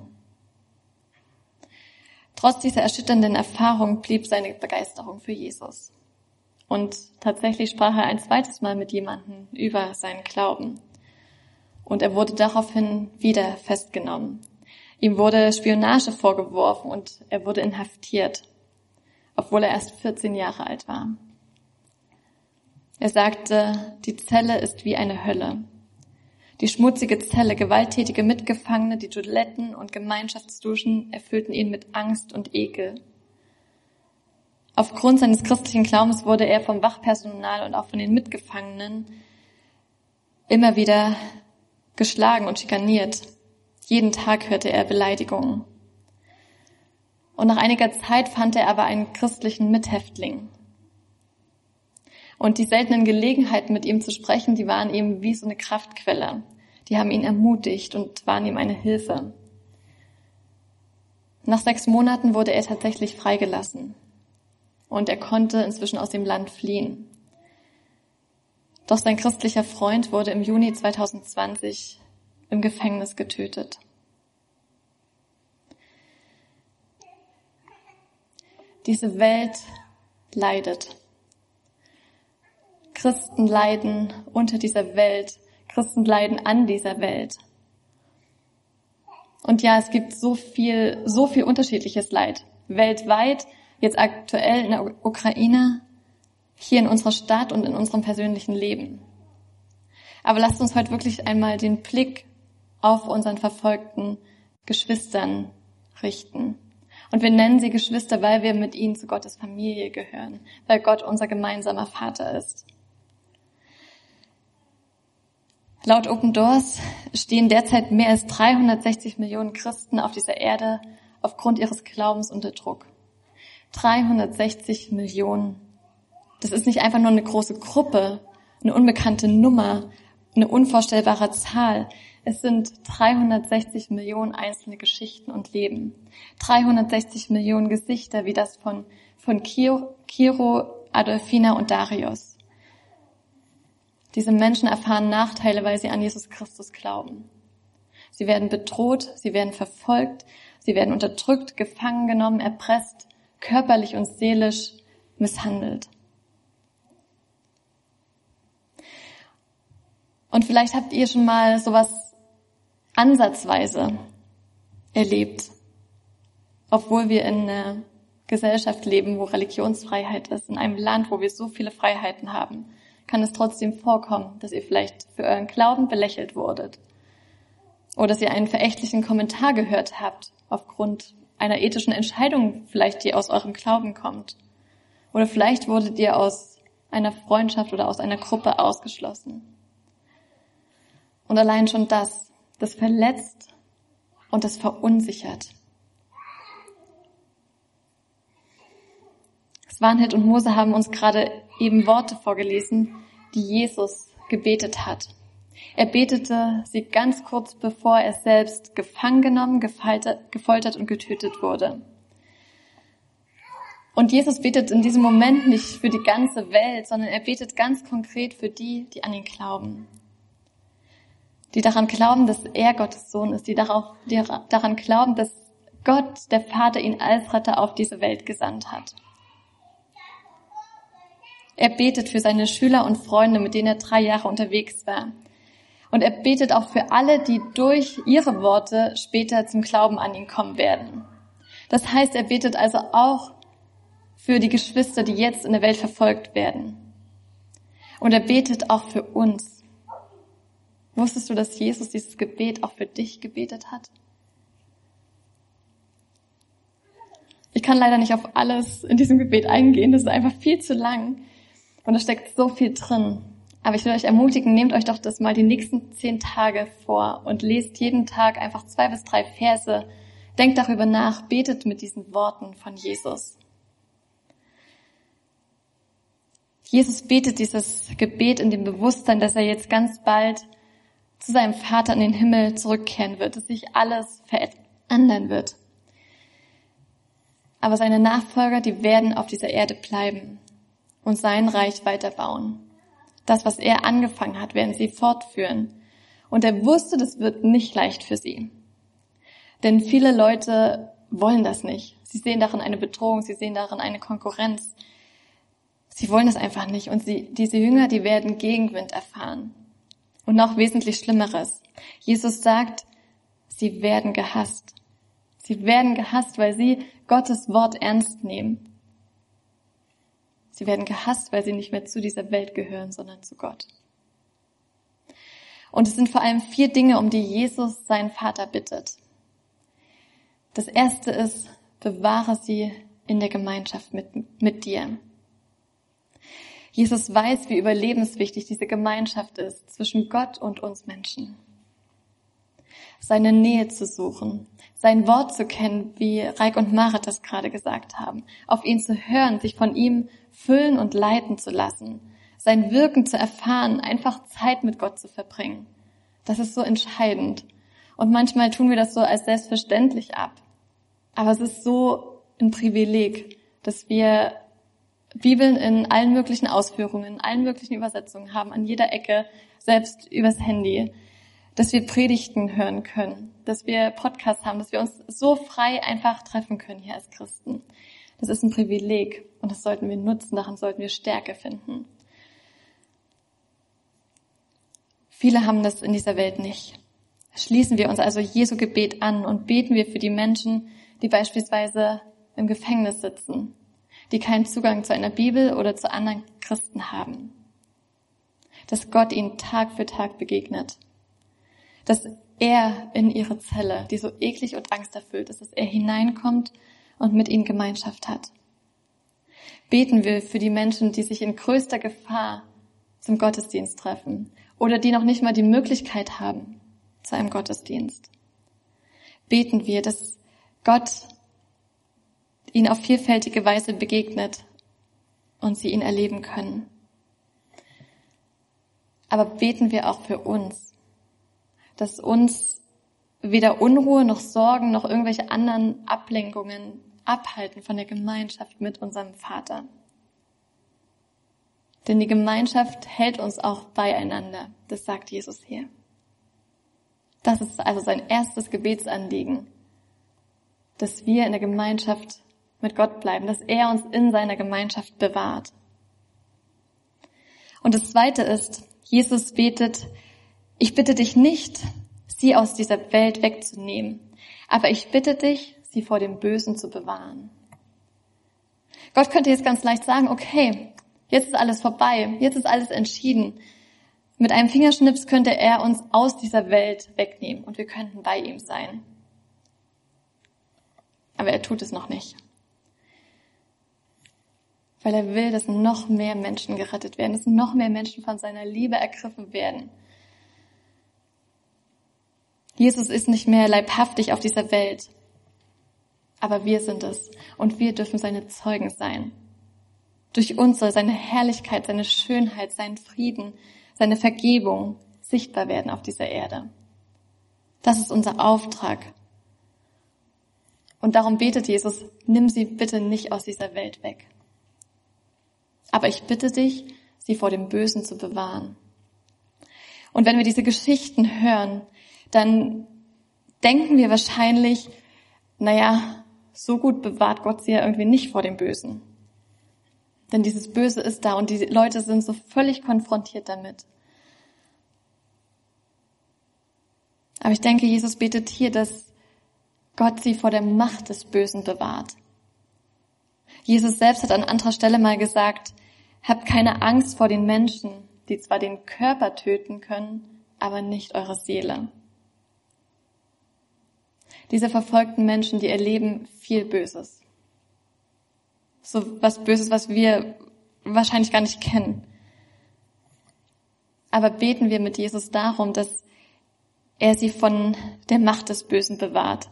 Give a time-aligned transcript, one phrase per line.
[2.37, 5.93] Trotz dieser erschütternden Erfahrung blieb seine Begeisterung für Jesus.
[6.69, 10.81] Und tatsächlich sprach er ein zweites Mal mit jemandem über seinen Glauben.
[11.85, 14.41] Und er wurde daraufhin wieder festgenommen.
[14.99, 18.43] Ihm wurde Spionage vorgeworfen und er wurde inhaftiert,
[19.37, 21.09] obwohl er erst 14 Jahre alt war.
[22.99, 25.65] Er sagte, die Zelle ist wie eine Hölle.
[26.61, 33.03] Die schmutzige Zelle, gewalttätige Mitgefangene, die Toiletten und Gemeinschaftsduschen erfüllten ihn mit Angst und Ekel.
[34.75, 39.07] Aufgrund seines christlichen Glaubens wurde er vom Wachpersonal und auch von den Mitgefangenen
[40.49, 41.17] immer wieder
[41.97, 43.23] geschlagen und schikaniert.
[43.87, 45.65] Jeden Tag hörte er Beleidigungen.
[47.37, 50.49] Und nach einiger Zeit fand er aber einen christlichen Mithäftling.
[52.39, 56.43] Und die seltenen Gelegenheiten, mit ihm zu sprechen, die waren ihm wie so eine Kraftquelle.
[56.89, 59.33] Die haben ihn ermutigt und waren ihm eine Hilfe.
[61.45, 63.95] Nach sechs Monaten wurde er tatsächlich freigelassen.
[64.89, 67.09] Und er konnte inzwischen aus dem Land fliehen.
[68.87, 72.01] Doch sein christlicher Freund wurde im Juni 2020
[72.51, 73.81] im Gefängnis getötet.
[78.87, 79.59] Diese Welt
[80.35, 80.97] leidet.
[82.97, 85.39] Christen leiden unter dieser Welt.
[85.69, 87.35] Christen leiden an dieser Welt.
[89.43, 92.47] Und ja, es gibt so viel, so viel unterschiedliches Leid.
[92.69, 93.47] Weltweit,
[93.81, 95.83] jetzt aktuell in der Ukraine,
[96.55, 99.01] hier in unserer Stadt und in unserem persönlichen Leben.
[100.25, 102.25] Aber lasst uns heute wirklich einmal den Blick
[102.81, 104.17] auf unseren verfolgten
[104.65, 105.51] Geschwistern
[106.03, 106.59] richten.
[107.13, 111.03] Und wir nennen sie Geschwister, weil wir mit ihnen zu Gottes Familie gehören, weil Gott
[111.03, 112.65] unser gemeinsamer Vater ist.
[115.89, 116.81] Laut Open Doors
[117.15, 120.81] stehen derzeit mehr als 360 Millionen Christen auf dieser Erde
[121.23, 122.87] aufgrund ihres Glaubens unter Druck.
[123.71, 125.61] 360 Millionen.
[126.41, 128.19] Das ist nicht einfach nur eine große Gruppe,
[128.65, 129.89] eine unbekannte Nummer,
[130.35, 131.89] eine unvorstellbare Zahl.
[132.25, 135.95] Es sind 360 Millionen einzelne Geschichten und Leben.
[136.41, 138.87] 360 Millionen Gesichter wie das von,
[139.19, 142.36] von Kiro, Kiro, Adolfina und Darius.
[144.17, 147.29] Diese Menschen erfahren Nachteile, weil sie an Jesus Christus glauben.
[148.11, 150.25] Sie werden bedroht, sie werden verfolgt,
[150.59, 153.09] sie werden unterdrückt, gefangen genommen, erpresst,
[153.41, 154.73] körperlich und seelisch
[155.19, 155.91] misshandelt.
[160.31, 162.15] Und vielleicht habt ihr schon mal sowas
[162.95, 163.99] ansatzweise
[164.95, 165.51] erlebt,
[166.71, 167.83] obwohl wir in einer
[168.27, 172.65] Gesellschaft leben, wo Religionsfreiheit ist, in einem Land, wo wir so viele Freiheiten haben,
[173.07, 176.79] kann es trotzdem vorkommen, dass ihr vielleicht für euren Glauben belächelt wurdet
[177.97, 183.31] oder dass ihr einen verächtlichen Kommentar gehört habt aufgrund einer ethischen Entscheidung, vielleicht die aus
[183.31, 184.37] eurem Glauben kommt.
[185.13, 186.59] Oder vielleicht wurdet ihr aus
[186.91, 189.43] einer Freundschaft oder aus einer Gruppe ausgeschlossen.
[191.29, 193.49] Und allein schon das, das verletzt
[194.31, 195.56] und das verunsichert.
[199.77, 202.95] Swanhild und Mose haben uns gerade eben Worte vorgelesen,
[203.35, 205.09] die Jesus gebetet hat.
[205.77, 211.81] Er betete sie ganz kurz bevor er selbst gefangen genommen, gefoltert und getötet wurde.
[213.95, 217.85] Und Jesus betet in diesem Moment nicht für die ganze Welt, sondern er betet ganz
[217.89, 219.89] konkret für die, die an ihn glauben
[221.57, 225.33] die daran glauben, dass er Gottes Sohn ist, die, darauf, die daran glauben, dass
[225.85, 228.95] Gott, der Vater, ihn als Retter auf diese Welt gesandt hat.
[231.57, 235.13] Er betet für seine Schüler und Freunde, mit denen er drei Jahre unterwegs war.
[235.91, 240.27] Und er betet auch für alle, die durch ihre Worte später zum Glauben an ihn
[240.27, 241.05] kommen werden.
[241.69, 243.33] Das heißt, er betet also auch
[244.17, 246.77] für die Geschwister, die jetzt in der Welt verfolgt werden.
[248.01, 249.57] Und er betet auch für uns,
[250.97, 253.91] Wusstest du, dass Jesus dieses Gebet auch für dich gebetet hat?
[257.53, 260.75] Ich kann leider nicht auf alles in diesem Gebet eingehen, das ist einfach viel zu
[260.75, 261.21] lang
[261.87, 263.23] und da steckt so viel drin.
[263.63, 267.23] Aber ich will euch ermutigen, nehmt euch doch das mal die nächsten zehn Tage vor
[267.25, 269.89] und lest jeden Tag einfach zwei bis drei Verse.
[270.39, 273.39] Denkt darüber nach, betet mit diesen Worten von Jesus.
[276.65, 280.43] Jesus betet dieses Gebet in dem Bewusstsein, dass er jetzt ganz bald
[281.19, 285.57] zu seinem Vater in den Himmel zurückkehren wird, dass sich alles verändern wird.
[287.61, 290.39] Aber seine Nachfolger, die werden auf dieser Erde bleiben
[291.07, 292.59] und sein Reich weiterbauen.
[293.27, 295.73] Das, was er angefangen hat, werden sie fortführen.
[296.31, 298.51] Und er wusste, das wird nicht leicht für sie.
[299.63, 301.97] Denn viele Leute wollen das nicht.
[302.03, 304.75] Sie sehen darin eine Bedrohung, sie sehen darin eine Konkurrenz.
[305.89, 306.89] Sie wollen das einfach nicht.
[306.89, 309.55] Und sie, diese Jünger, die werden Gegenwind erfahren.
[310.25, 311.63] Und noch wesentlich Schlimmeres.
[312.01, 312.85] Jesus sagt,
[313.47, 314.75] sie werden gehasst.
[315.39, 318.76] Sie werden gehasst, weil sie Gottes Wort ernst nehmen.
[320.57, 323.67] Sie werden gehasst, weil sie nicht mehr zu dieser Welt gehören, sondern zu Gott.
[325.71, 328.97] Und es sind vor allem vier Dinge, um die Jesus seinen Vater bittet.
[330.55, 332.73] Das erste ist, bewahre sie
[333.07, 334.97] in der Gemeinschaft mit, mit dir.
[336.73, 341.37] Jesus weiß, wie überlebenswichtig diese Gemeinschaft ist zwischen Gott und uns Menschen.
[343.07, 348.01] Seine Nähe zu suchen, sein Wort zu kennen, wie Reik und Marit das gerade gesagt
[348.01, 352.01] haben, auf ihn zu hören, sich von ihm füllen und leiten zu lassen,
[352.37, 355.69] sein Wirken zu erfahren, einfach Zeit mit Gott zu verbringen.
[356.25, 357.45] Das ist so entscheidend.
[357.97, 360.33] Und manchmal tun wir das so als selbstverständlich ab.
[361.15, 364.33] Aber es ist so ein Privileg, dass wir
[365.15, 369.27] Bibeln in allen möglichen Ausführungen, in allen möglichen Übersetzungen haben, an jeder Ecke,
[369.61, 370.93] selbst übers Handy,
[371.57, 376.23] dass wir Predigten hören können, dass wir Podcasts haben, dass wir uns so frei einfach
[376.23, 377.63] treffen können hier als Christen.
[378.21, 381.87] Das ist ein Privileg und das sollten wir nutzen, daran sollten wir Stärke finden.
[385.09, 386.79] Viele haben das in dieser Welt nicht.
[387.35, 390.69] Schließen wir uns also Jesu Gebet an und beten wir für die Menschen,
[391.01, 392.03] die beispielsweise
[392.37, 393.55] im Gefängnis sitzen,
[394.13, 397.33] die keinen Zugang zu einer Bibel oder zu anderen Christen haben.
[398.67, 400.79] Dass Gott ihnen Tag für Tag begegnet.
[401.87, 402.07] Dass
[402.39, 406.53] er in ihre Zelle, die so eklig und angsterfüllt ist, dass er hineinkommt
[406.99, 408.31] und mit ihnen Gemeinschaft hat.
[409.71, 412.43] Beten wir für die Menschen, die sich in größter Gefahr
[413.01, 416.61] zum Gottesdienst treffen oder die noch nicht mal die Möglichkeit haben
[417.03, 418.11] zu einem Gottesdienst.
[419.29, 420.19] Beten wir, dass
[420.65, 420.91] Gott
[422.53, 424.45] ihnen auf vielfältige Weise begegnet
[425.41, 426.69] und sie ihn erleben können.
[429.09, 430.75] Aber beten wir auch für uns,
[431.77, 432.63] dass uns
[433.23, 439.65] weder Unruhe noch Sorgen noch irgendwelche anderen Ablenkungen abhalten von der Gemeinschaft mit unserem Vater.
[441.87, 445.69] Denn die Gemeinschaft hält uns auch beieinander, das sagt Jesus hier.
[447.23, 449.47] Das ist also sein erstes Gebetsanliegen,
[450.79, 452.21] dass wir in der Gemeinschaft
[452.61, 455.53] mit Gott bleiben, dass er uns in seiner Gemeinschaft bewahrt.
[457.63, 459.89] Und das Zweite ist, Jesus betet,
[460.59, 461.61] ich bitte dich nicht,
[462.07, 464.01] sie aus dieser Welt wegzunehmen,
[464.49, 467.31] aber ich bitte dich, sie vor dem Bösen zu bewahren.
[468.95, 470.73] Gott könnte jetzt ganz leicht sagen, okay,
[471.09, 473.41] jetzt ist alles vorbei, jetzt ist alles entschieden.
[474.19, 478.39] Mit einem Fingerschnips könnte er uns aus dieser Welt wegnehmen und wir könnten bei ihm
[478.39, 478.83] sein.
[481.19, 482.17] Aber er tut es noch nicht
[484.87, 488.45] weil er will, dass noch mehr Menschen gerettet werden, dass noch mehr Menschen von seiner
[488.45, 489.69] Liebe ergriffen werden.
[492.57, 494.89] Jesus ist nicht mehr leibhaftig auf dieser Welt,
[496.21, 499.13] aber wir sind es und wir dürfen seine Zeugen sein.
[500.13, 503.35] Durch uns soll seine Herrlichkeit, seine Schönheit, sein Frieden,
[503.75, 506.49] seine Vergebung sichtbar werden auf dieser Erde.
[507.63, 508.95] Das ist unser Auftrag.
[510.81, 514.09] Und darum betet Jesus, nimm sie bitte nicht aus dieser Welt weg.
[515.71, 516.65] Aber ich bitte dich,
[516.99, 518.57] sie vor dem Bösen zu bewahren.
[519.93, 521.63] Und wenn wir diese Geschichten hören,
[522.11, 522.67] dann
[523.43, 524.69] denken wir wahrscheinlich,
[525.39, 528.83] naja, so gut bewahrt Gott sie ja irgendwie nicht vor dem Bösen.
[530.13, 533.65] Denn dieses Böse ist da und die Leute sind so völlig konfrontiert damit.
[537.21, 538.93] Aber ich denke, Jesus betet hier, dass
[539.77, 541.93] Gott sie vor der Macht des Bösen bewahrt.
[543.43, 545.53] Jesus selbst hat an anderer Stelle mal gesagt,
[546.07, 547.73] Habt keine Angst vor den Menschen,
[548.09, 551.67] die zwar den Körper töten können, aber nicht eure Seele.
[554.31, 557.01] Diese verfolgten Menschen, die erleben viel Böses.
[558.63, 560.17] So was Böses, was wir
[560.65, 561.85] wahrscheinlich gar nicht kennen.
[563.91, 565.85] Aber beten wir mit Jesus darum, dass
[566.79, 567.57] er sie von
[567.89, 569.29] der Macht des Bösen bewahrt,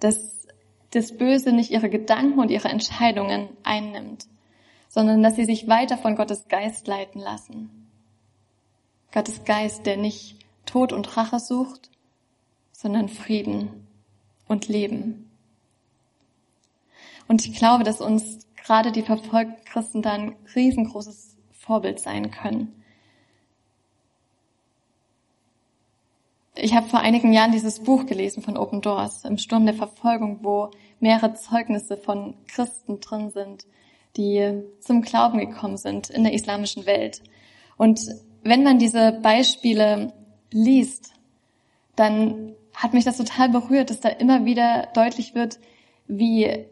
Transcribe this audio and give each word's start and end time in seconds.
dass 0.00 0.46
das 0.90 1.16
Böse 1.16 1.52
nicht 1.52 1.70
ihre 1.70 1.90
Gedanken 1.90 2.38
und 2.38 2.50
ihre 2.50 2.68
Entscheidungen 2.68 3.48
einnimmt, 3.62 4.26
sondern 4.88 5.22
dass 5.22 5.36
sie 5.36 5.44
sich 5.44 5.68
weiter 5.68 5.98
von 5.98 6.16
Gottes 6.16 6.48
Geist 6.48 6.86
leiten 6.86 7.20
lassen. 7.20 7.88
Gottes 9.12 9.44
Geist, 9.44 9.86
der 9.86 9.98
nicht 9.98 10.36
Tod 10.64 10.92
und 10.92 11.16
Rache 11.16 11.38
sucht, 11.38 11.90
sondern 12.72 13.08
Frieden 13.08 13.87
und 14.48 14.68
Leben. 14.68 15.30
Und 17.28 17.46
ich 17.46 17.54
glaube, 17.54 17.84
dass 17.84 18.00
uns 18.00 18.46
gerade 18.56 18.90
die 18.90 19.02
verfolgten 19.02 19.64
Christen 19.64 20.02
da 20.02 20.12
ein 20.12 20.34
riesengroßes 20.54 21.36
Vorbild 21.52 22.00
sein 22.00 22.30
können. 22.30 22.74
Ich 26.54 26.74
habe 26.74 26.88
vor 26.88 27.00
einigen 27.00 27.32
Jahren 27.32 27.52
dieses 27.52 27.80
Buch 27.80 28.06
gelesen 28.06 28.42
von 28.42 28.56
Open 28.56 28.80
Doors, 28.80 29.24
im 29.24 29.38
Sturm 29.38 29.64
der 29.64 29.76
Verfolgung, 29.76 30.40
wo 30.42 30.70
mehrere 30.98 31.34
Zeugnisse 31.34 31.96
von 31.96 32.34
Christen 32.48 32.98
drin 32.98 33.30
sind, 33.30 33.66
die 34.16 34.62
zum 34.80 35.02
Glauben 35.02 35.38
gekommen 35.38 35.76
sind 35.76 36.10
in 36.10 36.24
der 36.24 36.32
islamischen 36.32 36.84
Welt. 36.86 37.22
Und 37.76 38.00
wenn 38.42 38.64
man 38.64 38.80
diese 38.80 39.12
Beispiele 39.22 40.12
liest, 40.50 41.12
dann 41.94 42.54
hat 42.78 42.94
mich 42.94 43.04
das 43.04 43.16
total 43.16 43.48
berührt, 43.48 43.90
dass 43.90 43.98
da 43.98 44.08
immer 44.08 44.44
wieder 44.44 44.88
deutlich 44.94 45.34
wird, 45.34 45.58
wie 46.06 46.66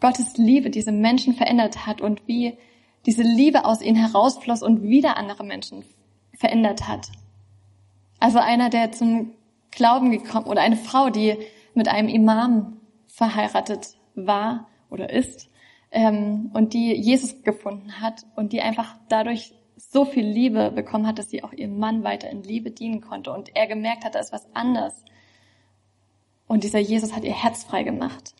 Gottes 0.00 0.36
Liebe 0.36 0.70
diese 0.70 0.90
Menschen 0.90 1.34
verändert 1.34 1.86
hat 1.86 2.00
und 2.00 2.26
wie 2.26 2.58
diese 3.06 3.22
Liebe 3.22 3.64
aus 3.64 3.80
ihnen 3.80 3.96
herausfloss 3.96 4.62
und 4.62 4.82
wieder 4.82 5.16
andere 5.16 5.44
Menschen 5.44 5.84
verändert 6.34 6.88
hat. 6.88 7.12
Also 8.18 8.40
einer, 8.40 8.70
der 8.70 8.90
zum 8.90 9.34
Glauben 9.70 10.10
gekommen 10.10 10.46
oder 10.46 10.62
eine 10.62 10.76
Frau, 10.76 11.10
die 11.10 11.36
mit 11.74 11.86
einem 11.86 12.08
Imam 12.08 12.80
verheiratet 13.06 13.94
war 14.16 14.66
oder 14.90 15.10
ist 15.10 15.48
ähm, 15.92 16.50
und 16.54 16.74
die 16.74 16.92
Jesus 16.92 17.44
gefunden 17.44 18.00
hat 18.00 18.26
und 18.34 18.52
die 18.52 18.62
einfach 18.62 18.96
dadurch 19.08 19.54
so 19.76 20.04
viel 20.04 20.26
Liebe 20.26 20.72
bekommen 20.72 21.06
hat, 21.06 21.18
dass 21.20 21.30
sie 21.30 21.44
auch 21.44 21.52
ihrem 21.52 21.78
Mann 21.78 22.02
weiter 22.02 22.30
in 22.30 22.42
Liebe 22.42 22.72
dienen 22.72 23.00
konnte 23.00 23.32
und 23.32 23.54
er 23.54 23.68
gemerkt 23.68 24.04
hat, 24.04 24.16
da 24.16 24.18
ist 24.18 24.32
was 24.32 24.48
anders. 24.54 25.04
Und 26.46 26.64
dieser 26.64 26.78
Jesus 26.78 27.14
hat 27.14 27.24
ihr 27.24 27.34
Herz 27.34 27.64
frei 27.64 27.82
gemacht. 27.82 28.34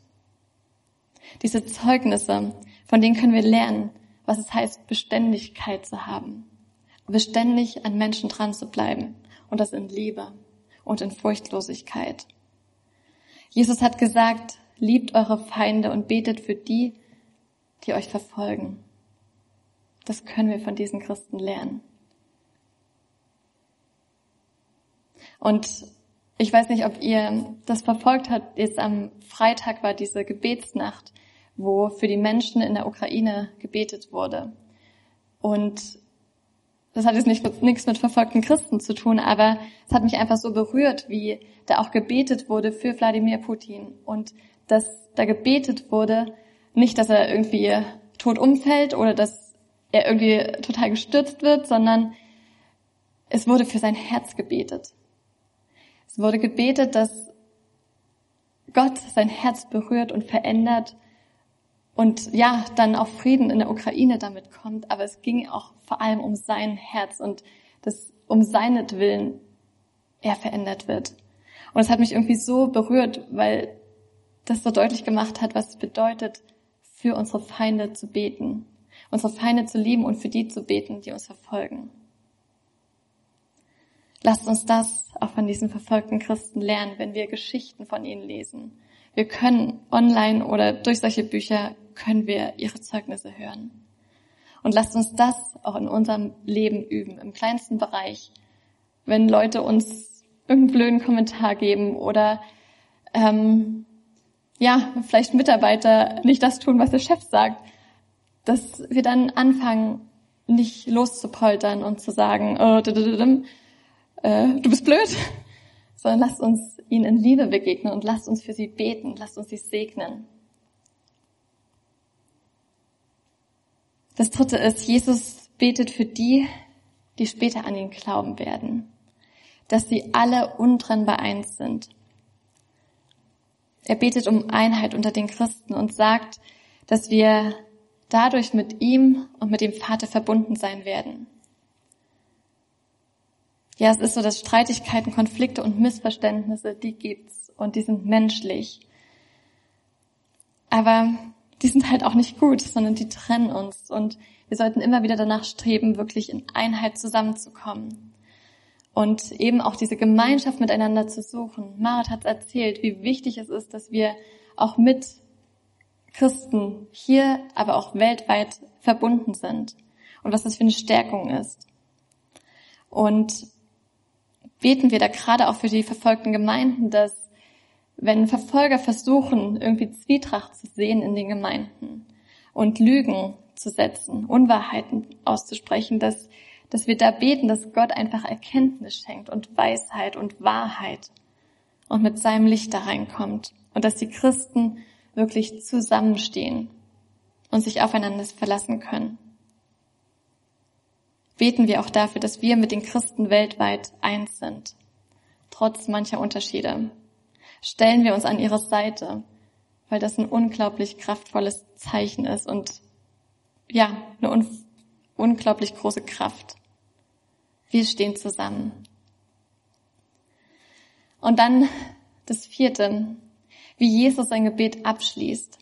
Diese 1.43 1.65
Zeugnisse, 1.65 2.55
von 2.87 3.01
denen 3.01 3.17
können 3.17 3.35
wir 3.35 3.43
lernen, 3.43 3.91
was 4.25 4.39
es 4.39 4.53
heißt, 4.53 4.87
Beständigkeit 4.87 5.87
zu 5.87 6.07
haben. 6.07 6.45
Beständig 7.07 7.85
an 7.85 7.99
Menschen 7.99 8.29
dran 8.29 8.55
zu 8.55 8.67
bleiben. 8.67 9.15
Und 9.49 9.61
das 9.61 9.73
in 9.73 9.89
Liebe 9.89 10.33
und 10.85 11.01
in 11.01 11.11
Furchtlosigkeit. 11.11 12.27
Jesus 13.51 13.81
hat 13.81 13.99
gesagt, 13.99 14.59
liebt 14.77 15.15
eure 15.15 15.39
Feinde 15.39 15.93
und 15.93 16.09
betet 16.09 16.41
für 16.41 16.55
die, 16.55 16.95
die 17.85 17.95
euch 17.95 18.09
verfolgen. 18.09 18.83
Das 20.05 20.25
können 20.25 20.51
wir 20.51 20.61
von 20.61 20.75
diesen 20.75 21.01
Christen 21.01 21.39
lernen. 21.39 21.81
Und 25.39 25.87
ich 26.39 26.53
weiß 26.53 26.69
nicht, 26.69 26.85
ob 26.85 27.03
ihr 27.03 27.55
das 27.65 27.83
verfolgt 27.83 28.31
habt. 28.31 28.59
Jetzt 28.59 28.79
am 28.79 29.11
Freitag 29.27 29.83
war 29.83 29.95
diese 29.95 30.25
Gebetsnacht, 30.25 31.13
wo 31.57 31.89
für 31.89 32.09
die 32.09 32.19
Menschen 32.19 32.61
in 32.61 32.75
der 32.75 32.87
Ukraine 32.87 33.49
gebetet 33.59 34.13
wurde. 34.13 34.53
Und 35.41 35.99
das 36.93 37.07
hat 37.07 37.15
jetzt 37.15 37.27
nicht, 37.27 37.63
nichts 37.63 37.87
mit 37.87 37.99
verfolgten 37.99 38.41
Christen 38.41 38.81
zu 38.81 38.95
tun, 38.95 39.19
aber 39.19 39.59
es 39.87 39.95
hat 39.95 40.03
mich 40.03 40.17
einfach 40.17 40.37
so 40.37 40.53
berührt, 40.53 41.09
wie 41.09 41.41
da 41.67 41.79
auch 41.79 41.91
gebetet 41.91 42.49
wurde 42.49 42.73
für 42.73 42.99
Wladimir 42.99 43.39
Putin 43.39 43.93
und 44.05 44.33
dass 44.67 45.11
da 45.15 45.25
gebetet 45.25 45.91
wurde, 45.91 46.35
nicht, 46.75 46.99
dass 46.99 47.09
er 47.09 47.29
irgendwie 47.29 47.77
tot 48.19 48.39
umfällt 48.39 48.95
oder 48.95 49.15
dass 49.15 49.55
er 49.93 50.07
irgendwie 50.07 50.39
total 50.63 50.91
gestürzt 50.91 51.43
wird, 51.43 51.67
sondern 51.67 52.15
es 53.29 53.49
wurde 53.49 53.65
für 53.65 53.79
sein 53.79 53.95
Herz 53.95 54.37
gebetet. 54.37 54.93
Es 56.17 56.23
wurde 56.23 56.39
gebetet, 56.39 56.95
dass 56.95 57.31
Gott 58.73 58.97
sein 58.97 59.29
Herz 59.29 59.69
berührt 59.69 60.13
und 60.13 60.25
verändert 60.25 60.97
und 61.95 62.33
ja, 62.33 62.65
dann 62.75 62.97
auch 62.97 63.09
Frieden 63.09 63.51
in 63.51 63.59
der 63.59 63.69
Ukraine 63.69 64.17
damit 64.17 64.51
kommt. 64.51 64.91
Aber 64.91 65.05
es 65.05 65.21
ging 65.21 65.47
auch 65.47 65.75
vor 65.87 66.01
allem 66.01 66.21
um 66.21 66.35
sein 66.35 66.79
Herz 66.79 67.21
und 67.21 67.45
dass 67.83 68.15
um 68.27 68.43
seinetwillen 68.43 69.41
er 70.23 70.37
verändert 70.37 70.89
wird. 70.89 71.15
Und 71.75 71.83
es 71.83 71.91
hat 71.91 72.01
mich 72.01 72.13
irgendwie 72.13 72.37
so 72.37 72.69
berührt, 72.69 73.21
weil 73.31 73.79
das 74.47 74.63
so 74.63 74.71
deutlich 74.71 75.05
gemacht 75.05 75.43
hat, 75.43 75.55
was 75.55 75.69
es 75.69 75.77
bedeutet, 75.77 76.43
für 76.81 77.15
unsere 77.15 77.41
Feinde 77.41 77.93
zu 77.93 78.07
beten, 78.07 78.65
unsere 79.11 79.35
Feinde 79.35 79.67
zu 79.67 79.77
lieben 79.77 80.07
und 80.07 80.15
für 80.17 80.31
die 80.31 80.49
zu 80.49 80.63
beten, 80.63 81.03
die 81.03 81.13
uns 81.13 81.27
verfolgen. 81.27 81.91
Lasst 84.23 84.47
uns 84.47 84.67
das 84.67 85.09
auch 85.21 85.31
von 85.31 85.47
diesen 85.47 85.69
verfolgten 85.69 86.19
Christen 86.19 86.61
lernen, 86.61 86.95
wenn 86.97 87.15
wir 87.15 87.27
Geschichten 87.27 87.87
von 87.87 88.05
ihnen 88.05 88.23
lesen. 88.23 88.79
Wir 89.15 89.27
können 89.27 89.81
online 89.91 90.47
oder 90.47 90.73
durch 90.73 91.01
solche 91.01 91.25
Bücher 91.25 91.75
können 91.95 92.27
wir 92.27 92.55
ihre 92.59 92.81
Zeugnisse 92.81 93.37
hören. 93.37 93.71
Und 94.63 94.75
lasst 94.75 94.97
uns 94.97 95.15
das 95.15 95.37
auch 95.63 95.77
in 95.77 95.89
unserem 95.89 96.35
Leben 96.45 96.83
üben, 96.85 97.19
im 97.19 97.33
kleinsten 97.33 97.79
Bereich. 97.79 98.33
Wenn 99.05 99.29
Leute 99.29 99.63
uns 99.63 100.25
irgendeinen 100.49 100.79
blöden 100.79 101.01
Kommentar 101.01 101.55
geben 101.55 101.97
oder 101.97 102.41
ähm, 103.15 103.87
ja, 104.59 104.93
vielleicht 105.07 105.35
Mitarbeiter 105.35 106.21
nicht 106.25 106.43
das 106.43 106.59
tun, 106.59 106.79
was 106.79 106.91
der 106.91 106.99
Chef 106.99 107.23
sagt, 107.23 107.57
dass 108.45 108.83
wir 108.91 109.03
dann 109.03 109.31
anfangen, 109.31 110.09
nicht 110.47 110.87
loszupoltern 110.87 111.83
und 111.83 112.01
zu 112.01 112.13
sagen, 112.13 112.57
oh, 112.61 112.81
äh, 114.27 114.61
du 114.61 114.71
bist 114.71 114.85
blöd, 114.85 115.09
sondern 115.95 116.21
lasst 116.21 116.41
uns 116.41 116.79
ihnen 116.89 117.05
in 117.05 117.17
Liebe 117.19 117.47
begegnen 117.47 117.93
und 117.93 118.03
lasst 118.03 118.29
uns 118.29 118.43
für 118.43 118.53
sie 118.53 118.67
beten, 118.67 119.15
lasst 119.17 119.39
uns 119.39 119.49
sie 119.49 119.57
segnen. 119.57 120.27
Das 124.17 124.31
dritte 124.31 124.57
ist, 124.57 124.89
Jesus 124.89 125.49
betet 125.59 125.91
für 125.91 126.07
die, 126.07 126.49
die 127.19 127.27
später 127.27 127.65
an 127.67 127.77
ihn 127.77 127.91
glauben 127.91 128.39
werden, 128.39 128.91
dass 129.69 129.89
sie 129.89 130.13
alle 130.13 130.55
untrennbar 130.57 131.21
eins 131.21 131.57
sind. 131.57 131.91
Er 133.85 133.95
betet 133.95 134.27
um 134.27 134.51
Einheit 134.51 134.95
unter 134.95 135.13
den 135.13 135.29
Christen 135.29 135.73
und 135.73 135.95
sagt, 135.95 136.41
dass 136.89 137.11
wir 137.11 137.55
dadurch 138.09 138.55
mit 138.55 138.81
ihm 138.81 139.29
und 139.39 139.53
mit 139.53 139.61
dem 139.61 139.73
Vater 139.73 140.09
verbunden 140.09 140.57
sein 140.57 140.85
werden. 140.85 141.29
Ja, 143.77 143.91
es 143.91 143.99
ist 143.99 144.15
so, 144.15 144.23
dass 144.23 144.41
Streitigkeiten, 144.41 145.15
Konflikte 145.15 145.63
und 145.63 145.79
Missverständnisse, 145.79 146.75
die 146.75 146.93
gibt's 146.93 147.53
und 147.57 147.77
die 147.77 147.83
sind 147.83 148.07
menschlich. 148.07 148.81
Aber 150.71 151.11
die 151.63 151.69
sind 151.69 151.91
halt 151.91 152.05
auch 152.05 152.15
nicht 152.15 152.39
gut, 152.39 152.61
sondern 152.61 152.95
die 152.95 153.09
trennen 153.09 153.51
uns 153.51 153.91
und 153.91 154.19
wir 154.49 154.57
sollten 154.57 154.81
immer 154.81 155.03
wieder 155.03 155.17
danach 155.17 155.45
streben, 155.45 155.97
wirklich 155.97 156.31
in 156.31 156.45
Einheit 156.55 156.99
zusammenzukommen 156.99 158.15
und 158.95 159.33
eben 159.33 159.61
auch 159.61 159.77
diese 159.77 159.97
Gemeinschaft 159.97 160.59
miteinander 160.59 161.07
zu 161.07 161.21
suchen. 161.23 161.75
Marit 161.79 162.09
hat 162.09 162.25
erzählt, 162.25 162.83
wie 162.83 163.03
wichtig 163.03 163.37
es 163.37 163.51
ist, 163.51 163.75
dass 163.75 163.91
wir 163.91 164.15
auch 164.57 164.79
mit 164.79 165.07
Christen 166.15 166.87
hier, 166.93 167.41
aber 167.55 167.77
auch 167.77 167.95
weltweit 167.95 168.59
verbunden 168.81 169.35
sind 169.35 169.77
und 170.23 170.33
was 170.33 170.45
das 170.45 170.57
für 170.57 170.63
eine 170.63 170.71
Stärkung 170.71 171.29
ist. 171.29 171.67
Und 172.89 173.49
beten 174.61 174.91
wir 174.91 174.99
da 174.99 175.09
gerade 175.09 175.49
auch 175.49 175.57
für 175.57 175.69
die 175.69 175.83
verfolgten 175.83 176.33
Gemeinden, 176.33 176.91
dass 176.91 177.31
wenn 177.97 178.27
Verfolger 178.27 178.79
versuchen, 178.79 179.61
irgendwie 179.61 179.91
Zwietracht 179.91 180.55
zu 180.55 180.67
sehen 180.67 181.03
in 181.03 181.15
den 181.15 181.29
Gemeinden 181.29 182.07
und 182.53 182.79
Lügen 182.79 183.35
zu 183.55 183.71
setzen, 183.71 184.27
Unwahrheiten 184.27 185.07
auszusprechen, 185.25 185.99
dass, 185.99 186.29
dass 186.69 186.87
wir 186.87 186.97
da 186.97 187.11
beten, 187.11 187.49
dass 187.49 187.73
Gott 187.73 187.93
einfach 187.93 188.25
Erkenntnis 188.25 188.97
schenkt 188.97 189.31
und 189.31 189.57
Weisheit 189.57 190.17
und 190.17 190.41
Wahrheit 190.43 191.11
und 191.89 192.03
mit 192.03 192.19
seinem 192.19 192.47
Licht 192.47 192.75
da 192.75 192.81
reinkommt 192.81 193.53
und 193.73 193.85
dass 193.85 193.97
die 193.97 194.09
Christen 194.09 194.79
wirklich 195.15 195.65
zusammenstehen 195.65 196.69
und 197.51 197.63
sich 197.63 197.81
aufeinander 197.81 198.25
verlassen 198.25 198.81
können 198.81 199.19
beten 201.39 201.69
wir 201.69 201.81
auch 201.81 201.91
dafür, 201.91 202.21
dass 202.21 202.43
wir 202.43 202.57
mit 202.57 202.73
den 202.73 202.83
Christen 202.83 203.31
weltweit 203.31 203.93
eins 204.01 204.39
sind, 204.39 204.75
trotz 205.51 205.89
mancher 205.89 206.21
Unterschiede. 206.21 206.91
Stellen 207.63 208.05
wir 208.05 208.15
uns 208.15 208.25
an 208.25 208.39
ihre 208.39 208.59
Seite, 208.59 209.23
weil 209.89 210.01
das 210.01 210.19
ein 210.19 210.27
unglaublich 210.27 210.99
kraftvolles 210.99 211.65
Zeichen 211.77 212.25
ist 212.25 212.47
und 212.47 212.81
ja, 213.71 213.97
eine 214.21 214.31
un 214.31 214.47
unglaublich 215.17 215.75
große 215.75 216.03
Kraft. 216.03 216.57
Wir 217.71 217.85
stehen 217.85 218.17
zusammen. 218.17 218.73
Und 221.21 221.39
dann 221.39 221.69
das 222.27 222.47
vierte, 222.47 223.17
wie 223.79 223.89
Jesus 223.89 224.29
sein 224.29 224.45
Gebet 224.45 224.85
abschließt. 224.85 225.59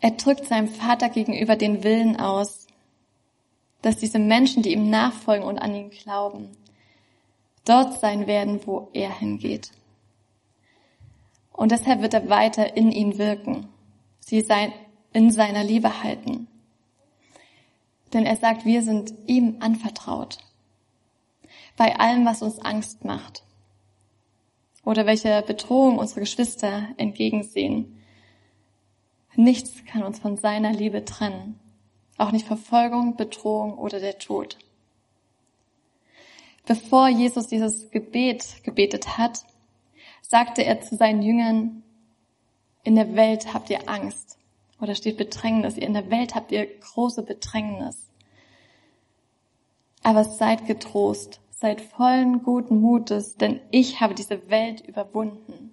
Er 0.00 0.10
drückt 0.12 0.44
seinem 0.46 0.68
Vater 0.68 1.08
gegenüber 1.08 1.56
den 1.56 1.82
Willen 1.82 2.16
aus, 2.20 2.63
dass 3.84 3.96
diese 3.98 4.18
Menschen, 4.18 4.62
die 4.62 4.72
ihm 4.72 4.88
nachfolgen 4.88 5.46
und 5.46 5.58
an 5.58 5.74
ihn 5.74 5.90
glauben, 5.90 6.48
dort 7.66 8.00
sein 8.00 8.26
werden, 8.26 8.60
wo 8.64 8.88
er 8.94 9.10
hingeht. 9.18 9.72
Und 11.52 11.70
deshalb 11.70 12.00
wird 12.00 12.14
er 12.14 12.30
weiter 12.30 12.78
in 12.78 12.90
ihnen 12.90 13.18
wirken, 13.18 13.68
sie 14.20 14.40
sein, 14.40 14.72
in 15.12 15.30
seiner 15.30 15.62
Liebe 15.62 16.02
halten. 16.02 16.48
Denn 18.14 18.24
er 18.24 18.36
sagt, 18.36 18.64
wir 18.64 18.82
sind 18.82 19.12
ihm 19.26 19.56
anvertraut. 19.60 20.38
Bei 21.76 21.98
allem, 21.98 22.24
was 22.24 22.40
uns 22.40 22.58
Angst 22.60 23.04
macht 23.04 23.42
oder 24.82 25.04
welche 25.04 25.42
Bedrohung 25.42 25.98
unsere 25.98 26.20
Geschwister 26.20 26.88
entgegensehen. 26.96 28.02
Nichts 29.36 29.84
kann 29.84 30.04
uns 30.04 30.20
von 30.20 30.38
seiner 30.38 30.72
Liebe 30.72 31.04
trennen. 31.04 31.60
Auch 32.16 32.32
nicht 32.32 32.46
Verfolgung, 32.46 33.16
Bedrohung 33.16 33.78
oder 33.78 34.00
der 34.00 34.18
Tod. 34.18 34.58
Bevor 36.66 37.08
Jesus 37.08 37.48
dieses 37.48 37.90
Gebet 37.90 38.62
gebetet 38.62 39.18
hat, 39.18 39.44
sagte 40.22 40.64
er 40.64 40.80
zu 40.80 40.96
seinen 40.96 41.22
Jüngern, 41.22 41.82
in 42.84 42.94
der 42.96 43.14
Welt 43.14 43.52
habt 43.52 43.70
ihr 43.70 43.88
Angst. 43.88 44.38
Oder 44.80 44.94
steht 44.94 45.16
Bedrängnis. 45.16 45.78
In 45.78 45.94
der 45.94 46.10
Welt 46.10 46.34
habt 46.34 46.52
ihr 46.52 46.66
große 46.66 47.22
Bedrängnis. 47.22 48.10
Aber 50.02 50.24
seid 50.24 50.66
getrost, 50.66 51.40
seid 51.50 51.80
vollen 51.80 52.42
guten 52.42 52.80
Mutes, 52.80 53.36
denn 53.36 53.60
ich 53.70 54.00
habe 54.00 54.14
diese 54.14 54.50
Welt 54.50 54.82
überwunden. 54.86 55.72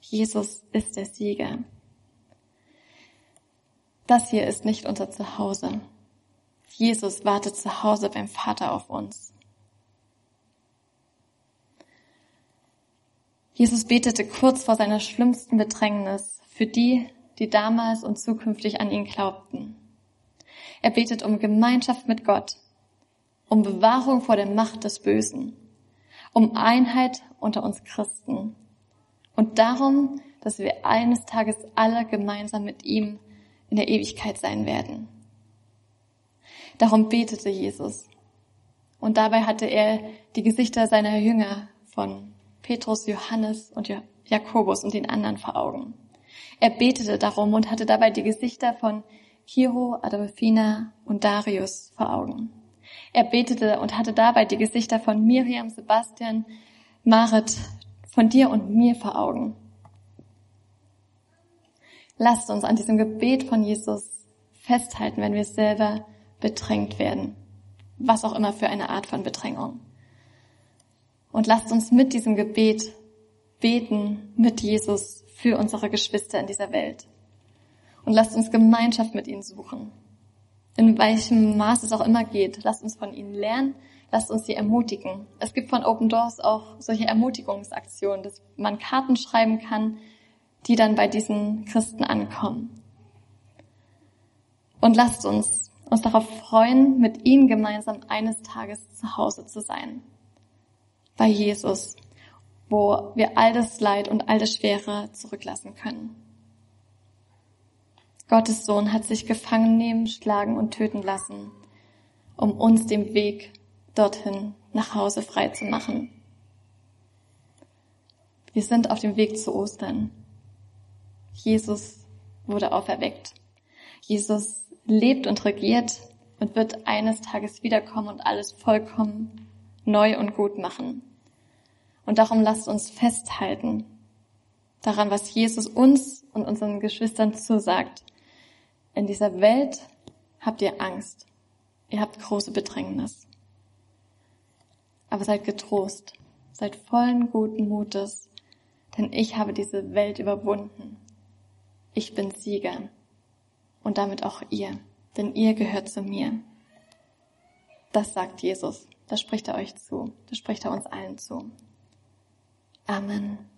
Jesus 0.00 0.62
ist 0.72 0.96
der 0.96 1.06
Sieger. 1.06 1.58
Das 4.10 4.28
hier 4.28 4.44
ist 4.48 4.64
nicht 4.64 4.86
unser 4.86 5.08
Zuhause. 5.12 5.80
Jesus 6.66 7.24
wartet 7.24 7.54
zu 7.54 7.84
Hause 7.84 8.10
beim 8.10 8.26
Vater 8.26 8.72
auf 8.72 8.90
uns. 8.90 9.32
Jesus 13.54 13.84
betete 13.84 14.26
kurz 14.26 14.64
vor 14.64 14.74
seiner 14.74 14.98
schlimmsten 14.98 15.58
Bedrängnis 15.58 16.40
für 16.48 16.66
die, 16.66 17.08
die 17.38 17.50
damals 17.50 18.02
und 18.02 18.18
zukünftig 18.18 18.80
an 18.80 18.90
ihn 18.90 19.04
glaubten. 19.04 19.76
Er 20.82 20.90
betet 20.90 21.22
um 21.22 21.38
Gemeinschaft 21.38 22.08
mit 22.08 22.24
Gott, 22.24 22.56
um 23.48 23.62
Bewahrung 23.62 24.22
vor 24.22 24.34
der 24.34 24.50
Macht 24.50 24.82
des 24.82 24.98
Bösen, 24.98 25.56
um 26.32 26.56
Einheit 26.56 27.22
unter 27.38 27.62
uns 27.62 27.84
Christen 27.84 28.56
und 29.36 29.60
darum, 29.60 30.20
dass 30.40 30.58
wir 30.58 30.84
eines 30.84 31.26
Tages 31.26 31.58
alle 31.76 32.06
gemeinsam 32.06 32.64
mit 32.64 32.84
ihm 32.84 33.20
in 33.70 33.76
der 33.76 33.88
Ewigkeit 33.88 34.38
sein 34.38 34.66
werden. 34.66 35.08
Darum 36.78 37.08
betete 37.08 37.48
Jesus. 37.48 38.04
Und 39.00 39.16
dabei 39.16 39.42
hatte 39.42 39.66
er 39.66 40.00
die 40.36 40.42
Gesichter 40.42 40.86
seiner 40.86 41.16
Jünger 41.18 41.68
von 41.86 42.32
Petrus, 42.62 43.06
Johannes 43.06 43.70
und 43.70 43.90
Jakobus 44.26 44.84
und 44.84 44.94
den 44.94 45.08
anderen 45.08 45.38
vor 45.38 45.56
Augen. 45.56 45.94
Er 46.60 46.70
betete 46.70 47.18
darum 47.18 47.54
und 47.54 47.70
hatte 47.70 47.86
dabei 47.86 48.10
die 48.10 48.22
Gesichter 48.22 48.74
von 48.74 49.02
Kiro, 49.46 49.98
Adolfina 50.02 50.92
und 51.04 51.24
Darius 51.24 51.92
vor 51.96 52.12
Augen. 52.12 52.50
Er 53.12 53.24
betete 53.24 53.80
und 53.80 53.96
hatte 53.96 54.12
dabei 54.12 54.44
die 54.44 54.56
Gesichter 54.56 55.00
von 55.00 55.24
Miriam, 55.24 55.70
Sebastian, 55.70 56.44
Marit, 57.02 57.56
von 58.08 58.28
dir 58.28 58.50
und 58.50 58.70
mir 58.70 58.94
vor 58.94 59.18
Augen. 59.18 59.56
Lasst 62.22 62.50
uns 62.50 62.64
an 62.64 62.76
diesem 62.76 62.98
Gebet 62.98 63.44
von 63.44 63.62
Jesus 63.62 64.04
festhalten, 64.52 65.22
wenn 65.22 65.32
wir 65.32 65.46
selber 65.46 66.04
bedrängt 66.38 66.98
werden. 66.98 67.34
Was 67.96 68.26
auch 68.26 68.34
immer 68.34 68.52
für 68.52 68.68
eine 68.68 68.90
Art 68.90 69.06
von 69.06 69.22
Bedrängung. 69.22 69.80
Und 71.32 71.46
lasst 71.46 71.72
uns 71.72 71.90
mit 71.92 72.12
diesem 72.12 72.36
Gebet 72.36 72.94
beten 73.58 74.34
mit 74.36 74.60
Jesus 74.60 75.24
für 75.34 75.56
unsere 75.56 75.88
Geschwister 75.88 76.38
in 76.38 76.46
dieser 76.46 76.72
Welt. 76.72 77.06
Und 78.04 78.12
lasst 78.12 78.36
uns 78.36 78.50
Gemeinschaft 78.50 79.14
mit 79.14 79.26
ihnen 79.26 79.42
suchen. 79.42 79.90
In 80.76 80.98
welchem 80.98 81.56
Maß 81.56 81.84
es 81.84 81.92
auch 81.92 82.04
immer 82.04 82.24
geht. 82.24 82.62
Lasst 82.64 82.82
uns 82.82 82.96
von 82.96 83.14
ihnen 83.14 83.32
lernen. 83.32 83.76
Lasst 84.12 84.30
uns 84.30 84.44
sie 84.44 84.54
ermutigen. 84.54 85.26
Es 85.38 85.54
gibt 85.54 85.70
von 85.70 85.84
Open 85.84 86.10
Doors 86.10 86.38
auch 86.38 86.78
solche 86.80 87.06
Ermutigungsaktionen, 87.06 88.22
dass 88.22 88.42
man 88.58 88.78
Karten 88.78 89.16
schreiben 89.16 89.58
kann, 89.58 89.96
die 90.66 90.76
dann 90.76 90.94
bei 90.94 91.08
diesen 91.08 91.64
Christen 91.64 92.04
ankommen. 92.04 92.70
Und 94.80 94.96
lasst 94.96 95.24
uns 95.26 95.70
uns 95.90 96.02
darauf 96.02 96.28
freuen, 96.38 96.98
mit 96.98 97.26
ihnen 97.26 97.48
gemeinsam 97.48 98.00
eines 98.08 98.40
Tages 98.42 98.94
zu 98.94 99.16
Hause 99.16 99.46
zu 99.46 99.60
sein. 99.60 100.02
Bei 101.16 101.26
Jesus, 101.26 101.96
wo 102.68 103.12
wir 103.16 103.36
all 103.36 103.52
das 103.52 103.80
Leid 103.80 104.08
und 104.08 104.28
all 104.28 104.38
das 104.38 104.54
Schwere 104.54 105.10
zurücklassen 105.12 105.74
können. 105.74 106.14
Gottes 108.28 108.64
Sohn 108.64 108.92
hat 108.92 109.04
sich 109.04 109.26
gefangen 109.26 109.76
nehmen, 109.76 110.06
schlagen 110.06 110.56
und 110.56 110.70
töten 110.70 111.02
lassen, 111.02 111.50
um 112.36 112.52
uns 112.52 112.86
den 112.86 113.12
Weg 113.12 113.52
dorthin 113.96 114.54
nach 114.72 114.94
Hause 114.94 115.20
frei 115.20 115.48
zu 115.48 115.64
machen. 115.64 116.12
Wir 118.52 118.62
sind 118.62 118.90
auf 118.90 119.00
dem 119.00 119.16
Weg 119.16 119.36
zu 119.36 119.54
Ostern. 119.54 120.12
Jesus 121.44 122.06
wurde 122.46 122.72
auferweckt. 122.72 123.34
Jesus 124.02 124.66
lebt 124.86 125.26
und 125.26 125.44
regiert 125.44 126.00
und 126.38 126.56
wird 126.56 126.86
eines 126.86 127.20
Tages 127.20 127.62
wiederkommen 127.62 128.08
und 128.08 128.20
alles 128.20 128.52
vollkommen 128.52 129.48
neu 129.84 130.18
und 130.18 130.34
gut 130.34 130.58
machen. 130.58 131.02
Und 132.06 132.18
darum 132.18 132.42
lasst 132.42 132.68
uns 132.68 132.90
festhalten 132.90 133.84
daran, 134.82 135.10
was 135.10 135.32
Jesus 135.34 135.66
uns 135.66 136.24
und 136.32 136.46
unseren 136.46 136.80
Geschwistern 136.80 137.34
zusagt. 137.34 138.04
In 138.94 139.06
dieser 139.06 139.40
Welt 139.40 139.80
habt 140.40 140.62
ihr 140.62 140.80
Angst. 140.80 141.26
Ihr 141.88 142.00
habt 142.00 142.18
große 142.18 142.52
Bedrängnis. 142.52 143.26
Aber 145.08 145.24
seid 145.24 145.44
getrost. 145.44 146.14
Seid 146.52 146.76
vollen 146.76 147.30
guten 147.30 147.68
Mutes. 147.68 148.28
Denn 148.96 149.12
ich 149.12 149.36
habe 149.36 149.52
diese 149.52 149.92
Welt 149.94 150.18
überwunden. 150.18 150.96
Ich 151.94 152.14
bin 152.14 152.30
Sieger. 152.30 152.88
Und 153.82 153.98
damit 153.98 154.24
auch 154.24 154.42
ihr. 154.50 154.78
Denn 155.16 155.34
ihr 155.34 155.54
gehört 155.54 155.88
zu 155.88 156.02
mir. 156.02 156.40
Das 157.92 158.14
sagt 158.14 158.42
Jesus. 158.42 158.86
Das 159.08 159.20
spricht 159.20 159.48
er 159.48 159.56
euch 159.56 159.74
zu. 159.76 160.12
Das 160.28 160.38
spricht 160.38 160.64
er 160.64 160.70
uns 160.70 160.86
allen 160.86 161.18
zu. 161.18 161.50
Amen. 162.86 163.49